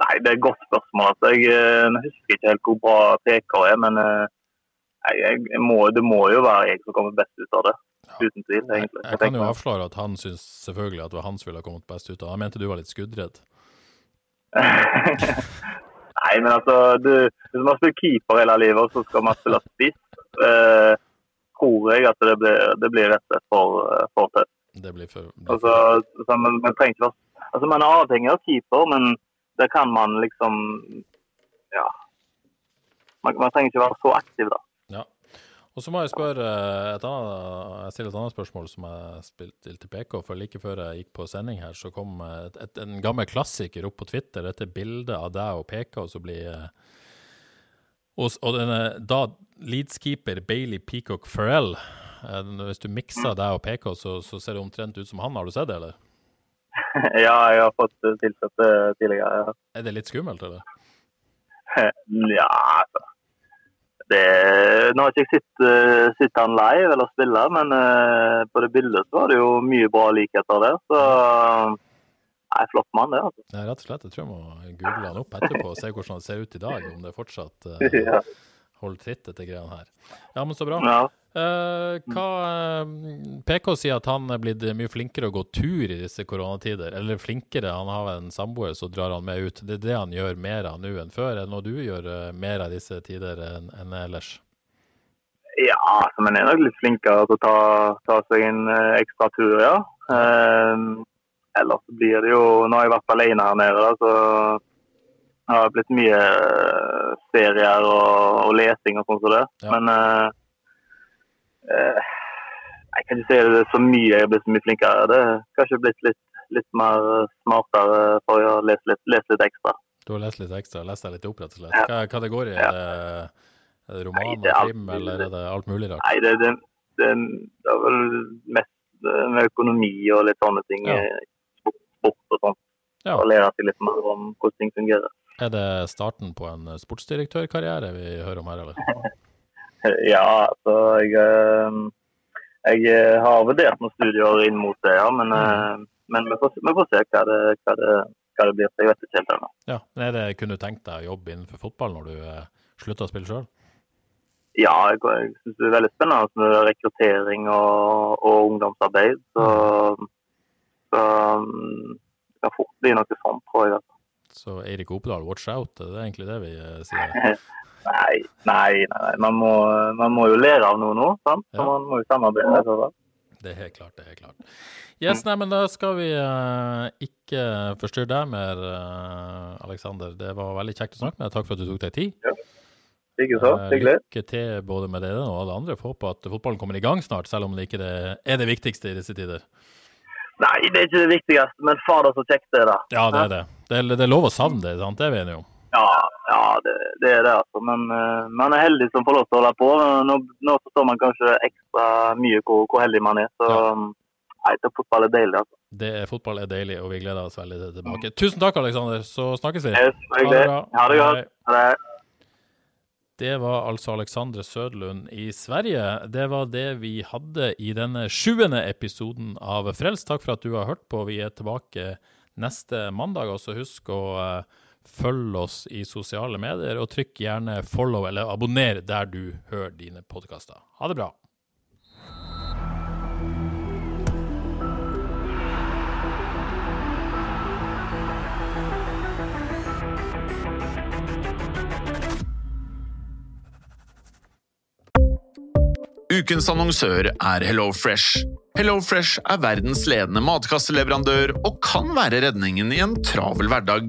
Nei, 0.00 0.14
det 0.24 0.30
er 0.30 0.36
et 0.38 0.46
godt 0.46 0.62
spørsmål. 0.68 1.10
Altså. 1.12 1.32
Jeg, 1.34 1.42
jeg, 1.48 1.88
eh, 1.88 1.98
husker 2.06 2.36
ikke 2.36 2.52
helt 2.52 2.68
hvor 2.68 2.78
bra 2.84 2.98
PK 3.26 3.56
er, 3.70 3.80
men 3.84 4.00
jeg, 4.02 5.40
jeg 5.52 5.60
må, 5.60 5.78
det 5.96 6.04
må 6.04 6.22
jo 6.32 6.44
være 6.44 6.70
jeg 6.70 6.80
som 6.84 6.96
kommer 6.96 7.16
best 7.18 7.34
ut 7.42 7.58
av 7.60 7.66
det. 7.68 7.74
Uten 8.20 8.44
tvil, 8.46 8.62
egentlig. 8.62 9.02
Jeg, 9.02 9.10
jeg 9.10 9.20
kan 9.20 9.36
jo 9.38 9.46
avsløre 9.48 9.88
at 9.88 9.96
han 9.98 10.16
syns 10.20 10.44
selvfølgelig 10.66 11.04
at 11.04 11.12
det 11.12 11.18
var 11.18 11.28
han 11.28 11.38
som 11.40 11.50
ville 11.50 11.60
ha 11.60 11.66
kommet 11.66 11.86
best 11.90 12.10
ut 12.10 12.22
av 12.22 12.34
han 12.34 12.42
mente 12.44 12.60
du 12.62 12.68
var 12.70 12.80
litt 12.80 12.92
skuddredd. 12.92 13.40
Nei, 16.24 16.34
men 16.38 16.50
altså 16.52 16.74
du, 17.02 17.10
Hvis 17.26 17.64
man 17.66 17.78
spiller 17.80 17.96
keeper 17.98 18.38
hele 18.38 18.54
livet, 18.62 18.80
og 18.84 18.92
så 18.94 19.02
skal 19.08 19.24
man 19.26 19.38
spille 19.40 19.60
spiss, 19.64 19.98
eh, 20.46 20.92
tror 21.58 21.90
jeg 21.94 22.06
at 22.10 22.28
det 22.28 22.36
blir, 22.42 22.60
det 22.82 22.90
blir 22.94 23.10
rett 23.12 23.24
og 23.24 23.32
slett 23.32 23.46
for, 23.54 23.82
eh, 23.96 24.06
for 24.14 24.30
tøft. 24.36 24.52
Det 24.84 24.92
blir 24.94 25.10
for, 25.10 25.30
blir 25.34 25.46
for... 25.46 25.52
Altså, 25.54 26.24
så 26.26 26.38
man, 26.44 26.60
man, 26.62 26.74
trenger 26.78 26.94
ikke 26.94 27.06
være 27.06 27.18
Altså, 27.54 27.68
man 27.70 27.84
er 27.84 28.02
avhengig 28.02 28.30
av 28.32 28.40
keeper, 28.42 28.86
men 28.90 29.14
det 29.60 29.70
kan 29.74 29.90
man 29.94 30.18
liksom 30.22 30.54
Ja. 31.74 31.88
Man, 33.24 33.38
man 33.40 33.50
trenger 33.50 33.70
ikke 33.72 33.82
være 33.82 34.00
så 34.02 34.14
aktiv, 34.14 34.50
da. 34.52 34.58
Ja. 34.92 35.04
Og 35.74 35.82
så 35.82 35.90
må 35.90 36.02
jeg 36.04 36.12
spørre 36.12 36.44
et 36.94 37.06
annet, 37.08 37.70
jeg 37.86 37.94
stiller 37.94 38.12
et 38.12 38.18
annet 38.20 38.34
spørsmål 38.34 38.68
som 38.70 38.84
jeg 38.86 39.24
spilte 39.26 39.72
til 39.80 39.90
PK. 39.90 40.20
For 40.26 40.38
like 40.38 40.60
før 40.62 40.82
jeg 40.84 41.00
gikk 41.00 41.14
på 41.18 41.26
sending 41.30 41.58
her, 41.62 41.72
så 41.74 41.90
kom 41.94 42.20
et, 42.26 42.58
et, 42.62 42.82
en 42.84 43.00
gammel 43.02 43.26
klassiker 43.26 43.88
opp 43.88 43.96
på 44.02 44.10
Twitter. 44.12 44.44
Dette 44.46 44.70
bildet 44.70 45.16
av 45.16 45.32
deg 45.34 45.62
og 45.62 45.66
PK, 45.72 46.04
og 46.04 46.12
så 46.12 46.22
blir 46.22 46.68
og, 48.14 48.30
og 48.30 48.54
denne 48.54 48.80
da 49.02 49.24
Leeds-keeper 49.64 50.44
Bailey 50.46 50.78
Peacock 50.78 51.26
Farrell 51.26 51.74
Eh, 52.24 52.50
Hvis 52.68 52.82
du 52.82 52.88
mikser 52.92 53.36
deg 53.38 53.56
og 53.56 53.62
PK, 53.64 53.92
så, 53.98 54.16
så 54.24 54.40
ser 54.40 54.56
det 54.56 54.64
omtrent 54.64 54.98
ut 54.98 55.08
som 55.08 55.22
han. 55.24 55.36
Har 55.36 55.46
du 55.46 55.54
sett 55.54 55.68
det, 55.70 55.78
eller? 55.80 55.96
Ja, 57.24 57.36
jeg 57.54 57.64
har 57.64 57.72
fått 57.78 57.96
tilsatt 58.22 58.54
det 58.60 58.72
tidligere. 59.00 59.42
ja. 59.42 59.54
Er 59.74 59.86
det 59.86 59.96
litt 59.96 60.10
skummelt, 60.10 60.42
eller? 60.46 60.62
Ja, 62.38 62.50
altså. 62.84 63.02
Det, 64.12 64.20
nå 64.92 65.06
har 65.06 65.14
ikke 65.14 65.22
jeg 65.24 65.40
sett, 65.40 65.62
eh, 65.64 66.10
sett 66.18 66.36
han 66.36 66.52
live 66.52 66.92
eller 66.92 67.08
spille, 67.14 67.44
men 67.56 67.72
uh, 67.72 68.42
på 68.52 68.60
det 68.60 68.68
bildet 68.74 69.08
så 69.08 69.22
var 69.22 69.32
det 69.32 69.38
jo 69.38 69.48
mye 69.64 69.88
bra 69.90 70.10
likheter 70.12 70.60
der. 70.60 70.76
Så 70.92 71.00
nei, 71.72 72.66
flott 72.74 72.90
mann, 72.96 73.14
det. 73.16 73.22
altså. 73.24 73.46
Nei, 73.56 73.64
rett 73.70 73.80
og 73.80 73.86
slett. 73.88 74.04
Jeg 74.04 74.12
tror 74.12 74.22
jeg 74.22 74.28
må 74.28 74.74
google 74.82 75.08
han 75.08 75.22
opp 75.22 75.38
etterpå 75.40 75.70
og 75.72 75.80
se 75.80 75.88
hvordan 75.88 76.18
han 76.18 76.26
ser 76.26 76.44
ut 76.44 76.58
i 76.58 76.62
dag. 76.66 76.88
Om 76.92 77.06
det 77.08 77.14
fortsatt 77.16 77.70
uh, 77.72 78.30
holder 78.84 79.00
tritt, 79.06 79.24
dette 79.30 79.48
greiene 79.48 79.80
her. 79.80 79.88
Ja, 80.36 80.44
men 80.44 80.52
så 80.58 80.68
bra. 80.68 80.82
Ja. 80.84 81.00
Eh, 81.34 82.00
hva, 82.14 82.26
eh, 82.46 82.86
PK 83.46 83.72
sier 83.74 83.96
at 83.98 84.06
han 84.06 84.28
er 84.30 84.38
blitt 84.38 84.62
mye 84.78 84.90
flinkere 84.90 85.32
å 85.32 85.34
gå 85.34 85.42
tur 85.50 85.90
i 85.90 85.96
disse 86.04 86.22
koronatider. 86.30 86.94
Eller 86.94 87.18
flinkere, 87.18 87.72
han 87.74 87.90
har 87.90 88.10
en 88.12 88.30
samboer 88.30 88.76
så 88.78 88.86
drar 88.86 89.10
han 89.10 89.24
med 89.26 89.42
ut. 89.42 89.62
Det 89.66 89.80
er 89.80 89.82
det 89.82 89.96
han 89.98 90.14
gjør 90.14 90.38
mer 90.38 90.68
av 90.70 90.78
nå 90.78 90.92
enn 91.02 91.10
før. 91.10 91.32
Er 91.32 91.42
det 91.42 91.50
noe 91.50 91.66
du 91.66 91.72
gjør 91.74 92.06
eh, 92.06 92.30
mer 92.38 92.62
av 92.62 92.70
disse 92.70 93.00
tider 93.02 93.42
enn 93.48 93.66
enn 93.74 93.96
ellers? 94.04 94.36
Ja, 95.58 95.78
altså, 96.04 96.22
jeg 96.22 96.38
er 96.38 96.46
nok 96.50 96.62
litt 96.62 96.78
flinkere 96.78 97.26
til 97.26 97.36
å 97.36 97.42
ta, 97.42 97.58
ta 98.06 98.20
seg 98.30 98.46
en 98.46 98.62
ekstra 99.00 99.28
tur, 99.34 99.58
ja. 99.62 99.74
Eh, 100.14 100.86
ellers 101.58 101.84
blir 101.98 102.22
det 102.22 102.32
jo 102.34 102.66
Nå 102.68 102.78
har 102.78 102.86
jeg 102.86 102.94
vært 102.94 103.12
alene 103.14 103.46
her 103.48 103.58
nede, 103.58 103.82
da, 103.82 103.92
så 103.98 104.14
har 105.50 105.66
det 105.66 105.74
blitt 105.76 105.92
mye 105.98 106.22
serier 107.34 107.84
og, 107.84 108.46
og 108.46 108.56
lesing 108.58 109.02
og 109.02 109.10
sånn 109.10 109.22
som 109.26 109.34
det. 109.34 109.44
Ja. 109.66 109.74
Men 109.74 109.92
eh, 109.92 110.40
eh, 111.70 112.12
jeg 112.94 113.06
kan 113.08 113.20
ikke 113.22 113.30
si 113.32 113.54
det 113.56 113.62
så 113.72 113.80
mye 113.82 114.10
jeg 114.12 114.20
har 114.22 114.28
blitt 114.30 114.44
så 114.46 114.52
mye 114.54 114.64
flinkere. 114.66 115.06
Det 115.10 115.16
har 115.22 115.40
kanskje 115.58 115.80
blitt 115.82 116.04
litt, 116.06 116.20
litt 116.54 116.68
mer 116.78 117.08
smartere 117.42 118.02
for 118.28 118.44
å 118.50 118.52
lese 118.66 118.90
litt, 118.92 119.02
lese 119.10 119.34
litt 119.34 119.46
ekstra. 119.48 119.72
Du 120.06 120.12
har 120.14 120.20
lest 120.22 120.38
litt 120.42 120.52
ekstra, 120.52 120.84
lest 120.84 121.06
deg 121.06 121.16
litt 121.16 121.26
opp, 121.30 121.40
rett 121.42 121.56
og 121.56 121.62
slett. 121.64 121.74
Hva, 121.88 122.02
kategori? 122.12 122.54
Er 122.54 122.76
det, 122.76 122.84
er 123.88 123.98
det 123.98 124.04
roman 124.10 124.30
og 124.36 124.46
krim, 124.68 124.84
eller 124.98 125.24
er 125.26 125.32
det 125.32 125.42
alt 125.48 125.70
mulig 125.70 125.88
rart? 125.90 126.04
Nei, 126.04 126.16
det, 126.24 126.34
det, 126.44 126.52
det, 127.00 127.10
det 127.64 127.72
er 127.72 127.80
vel 127.86 127.98
mest 128.60 128.72
eh, 129.08 129.26
med 129.34 129.48
økonomi 129.50 129.92
og 130.14 130.26
litt 130.28 130.38
sånne 130.44 130.62
ting. 130.70 130.86
Ja. 130.92 131.00
eh, 131.00 131.30
Sport, 131.64 131.80
sport 131.98 132.36
og 132.36 132.42
sånn. 132.44 132.58
Ja. 133.08 133.18
Og 133.18 133.26
lære 133.28 133.48
seg 133.56 133.66
litt 133.72 133.80
mer 133.84 133.98
om 134.14 134.30
hvordan 134.38 134.58
ting 134.60 134.70
fungerer. 134.76 135.10
Er 135.42 135.50
det 135.50 135.66
starten 135.90 136.30
på 136.36 136.46
en 136.52 136.68
sportsdirektørkarriere 136.78 137.90
vi 137.96 138.04
hører 138.22 138.40
om 138.44 138.52
her, 138.52 138.62
eller? 138.68 138.76
Ja, 140.14 140.48
altså 140.48 140.74
jeg, 141.02 141.14
eh, 141.20 141.78
jeg 142.70 142.84
eh, 142.92 143.16
har 143.22 143.46
vurdert 143.48 143.80
noen 143.82 143.94
studier 143.96 144.44
inn 144.46 144.58
mot 144.60 144.78
det, 144.86 144.94
ja. 144.96 145.08
Men, 145.14 145.32
eh, 145.36 145.84
men 146.14 146.28
vi, 146.30 146.38
får, 146.40 146.54
vi 146.60 146.76
får 146.78 146.90
se 146.90 147.02
hva 147.04 147.24
det, 147.28 147.40
hva, 147.64 147.76
det, 147.80 147.96
hva 148.38 148.48
det 148.48 148.56
blir. 148.58 148.70
Jeg 148.80 148.90
vet 148.90 149.08
ikke 149.08 149.20
helt 149.20 149.34
ennå. 149.36 149.50
Ja, 149.70 149.80
men 149.94 150.06
er 150.08 150.16
det, 150.16 150.26
Kunne 150.40 150.56
du 150.56 150.62
tenkt 150.62 150.86
deg 150.88 151.04
å 151.04 151.12
jobbe 151.12 151.34
innenfor 151.34 151.66
fotball 151.68 151.98
når 151.98 152.10
du 152.10 152.16
slutter 152.84 153.06
å 153.06 153.12
spille 153.12 153.30
sjøl? 153.30 153.48
Ja, 154.54 154.74
jeg, 154.92 155.00
jeg 155.02 155.32
syns 155.42 155.56
det 155.58 155.66
er 155.66 155.76
veldig 155.80 155.90
spennende 155.96 156.38
med 156.38 156.52
rekruttering 156.68 157.48
og, 157.50 158.20
og 158.22 158.52
ungdomsarbeid. 158.52 159.18
Så, 159.34 159.48
så 160.94 161.02
mm, 161.42 161.96
det 161.96 162.46
kan 162.46 162.54
fort 162.54 162.72
bli 162.84 162.94
noe 162.94 163.18
sånt, 163.18 163.42
tror 163.50 163.66
jeg. 163.66 163.80
Altså. 163.80 163.90
Så 164.34 164.56
Eirik 164.62 164.90
Opedal, 164.94 165.26
watch 165.26 165.48
out, 165.50 165.74
det 165.78 165.90
er 165.90 166.06
egentlig 166.06 166.30
det 166.30 166.38
vi 166.42 166.54
sier. 166.86 167.34
Nei, 167.84 168.22
nei, 168.48 168.84
nei. 168.90 169.12
Man 169.20 169.36
må, 169.38 169.52
man 169.98 170.14
må 170.14 170.28
jo 170.32 170.38
lære 170.40 170.64
av 170.66 170.78
noe 170.80 170.96
nå. 170.96 171.10
sant? 171.26 171.44
Så 171.52 171.60
Ja. 171.60 171.66
man 171.68 171.88
må 171.90 172.00
jo 172.00 172.06
samarbeide. 172.10 172.62
Så. 172.64 172.90
Det 173.44 173.52
er 173.52 173.60
helt 173.66 173.76
klart, 173.76 173.92
det 173.96 174.04
er 174.04 174.08
helt 174.14 174.22
klart. 174.22 174.56
Yes, 175.02 175.24
nei, 175.26 175.34
men 175.36 175.50
da 175.50 175.66
skal 175.68 175.96
vi 175.98 176.06
uh, 176.16 176.88
ikke 177.02 177.42
forstyrre 177.80 178.08
deg 178.08 178.28
mer, 178.30 178.56
uh, 178.56 179.64
Aleksander. 179.66 180.14
Det 180.16 180.32
var 180.38 180.54
veldig 180.60 180.74
kjekt 180.78 180.96
å 180.96 181.02
snakke 181.02 181.18
med 181.18 181.26
deg. 181.26 181.34
Takk 181.34 181.48
for 181.48 181.58
at 181.58 181.60
du 181.60 181.68
tok 181.68 181.82
deg 181.82 181.96
tid. 181.98 182.14
Ja. 182.24 182.34
Likeså. 183.20 183.46
så, 183.46 183.68
Hyggelig. 183.70 183.98
Lykke 184.00 184.22
til 184.26 184.62
både 184.66 184.88
med 184.90 185.04
det 185.04 185.12
og 185.18 185.42
alle 185.42 185.58
andre. 185.60 185.76
Får 185.78 185.92
håpe 185.92 186.12
at 186.16 186.30
fotballen 186.30 186.58
kommer 186.58 186.78
i 186.78 186.82
gang 186.82 187.02
snart, 187.04 187.28
selv 187.30 187.46
om 187.46 187.54
det 187.54 187.68
ikke 187.68 187.82
er 187.84 188.40
det 188.40 188.48
viktigste 188.48 188.90
i 188.90 188.96
disse 188.96 189.14
tider. 189.14 189.44
Nei, 190.42 190.56
det 190.72 190.80
er 190.80 190.88
ikke 190.88 191.02
det 191.04 191.12
viktigste, 191.12 191.66
men 191.68 191.82
fader 191.86 192.14
så 192.16 192.24
kjekt 192.26 192.48
det 192.50 192.64
er, 192.64 192.70
da. 192.72 192.78
Ja, 192.90 193.04
det 193.14 193.20
er 193.26 193.30
det. 193.30 193.42
Det 193.68 193.76
er, 193.78 193.90
det 193.94 194.06
er 194.06 194.10
lov 194.10 194.26
å 194.26 194.32
savne 194.34 194.64
det, 194.64 194.78
sant? 194.80 194.98
det 194.98 195.06
er 195.06 195.14
vi 195.14 195.20
enige 195.20 195.42
om. 195.42 195.46
Ja, 195.74 195.88
ja 196.30 196.40
det, 196.64 196.74
det 197.02 197.10
er 197.16 197.26
det, 197.26 197.34
altså. 197.40 197.62
Men 197.66 197.84
uh, 197.90 198.30
man 198.42 198.54
er 198.54 198.64
heldig 198.68 198.88
som 198.92 199.06
får 199.06 199.18
lov 199.18 199.26
til 199.26 199.38
å 199.38 199.42
holde 199.42 199.52
på. 199.58 199.70
Nå, 200.08 200.18
nå 200.48 200.56
forstår 200.62 200.88
man 200.90 201.00
kanskje 201.02 201.34
ekstra 201.48 201.86
mye 202.20 202.42
hvor, 202.46 202.64
hvor 202.70 202.84
heldig 202.84 203.02
man 203.04 203.20
er. 203.24 203.30
Så 203.40 203.50
nei, 203.74 204.54
det 204.62 204.70
fotball 204.76 205.08
er 205.08 205.14
deilig, 205.16 205.40
altså. 205.42 205.58
Det 205.74 205.94
fotball 206.06 206.44
er 206.44 206.50
deilig, 206.50 206.78
og 206.84 206.92
vi 206.92 207.00
gleder 207.02 207.26
oss 207.26 207.40
veldig 207.40 207.58
til 207.58 207.74
tilbake. 207.80 208.12
Tusen 208.14 208.42
takk, 208.42 208.60
Aleksander. 208.60 209.02
Så 209.08 209.32
snakkes 209.40 209.66
vi. 209.66 209.74
Yes, 209.74 210.06
hyggelig. 210.14 210.44
bra. 210.46 210.60
Ha 210.78 210.86
det 210.92 211.00
godt. 211.00 211.34
Ha 211.48 211.56
det. 211.58 211.90
Det 213.14 213.36
var 213.38 213.68
altså 213.70 213.92
Alexandre 213.94 214.42
Sødlund 214.42 215.06
i 215.14 215.28
Sverige. 215.32 215.82
Det 216.10 216.24
var 216.32 216.48
det 216.50 216.80
vi 216.82 216.96
hadde 217.06 217.52
i 217.62 217.70
denne 217.76 218.08
sjuende 218.10 218.64
episoden 218.66 219.36
av 219.38 219.70
Frelst. 219.78 220.08
Takk 220.08 220.24
for 220.24 220.34
at 220.34 220.42
du 220.42 220.56
har 220.56 220.66
hørt 220.66 220.82
på. 220.90 221.04
Vi 221.06 221.20
er 221.22 221.30
tilbake 221.30 221.94
neste 222.34 222.88
mandag. 222.90 223.30
og 223.30 223.38
så 223.38 223.54
husk 223.54 223.92
å 223.94 224.02
eh, 224.18 224.62
følge 224.88 225.44
oss 225.46 225.58
i 225.70 225.84
sosiale 225.88 226.40
medier, 226.40 226.78
og 226.80 226.90
trykk 226.92 227.24
gjerne 227.24 227.60
follow 227.66 228.08
eller 228.08 228.30
abonner 228.32 228.82
der 228.84 229.10
du 229.10 229.22
hører 229.50 229.74
dine 229.76 230.04
podkaster. 230.06 230.60
Ha 230.80 230.90
det 230.90 230.98
bra. 231.00 231.12
Ukens 246.14 246.46
annonsør 246.52 247.08
er 247.10 247.42
HelloFresh. 247.42 248.20
HelloFresh 248.54 249.18
er 249.32 249.40
verdens 249.42 249.82
ledende 249.90 250.20
matkasseleverandør 250.22 251.32
og 251.40 251.56
kan 251.64 251.90
være 251.96 252.20
redningen 252.28 252.70
i 252.72 252.78
en 252.84 252.94
travel 253.02 253.50
hverdag. 253.50 253.88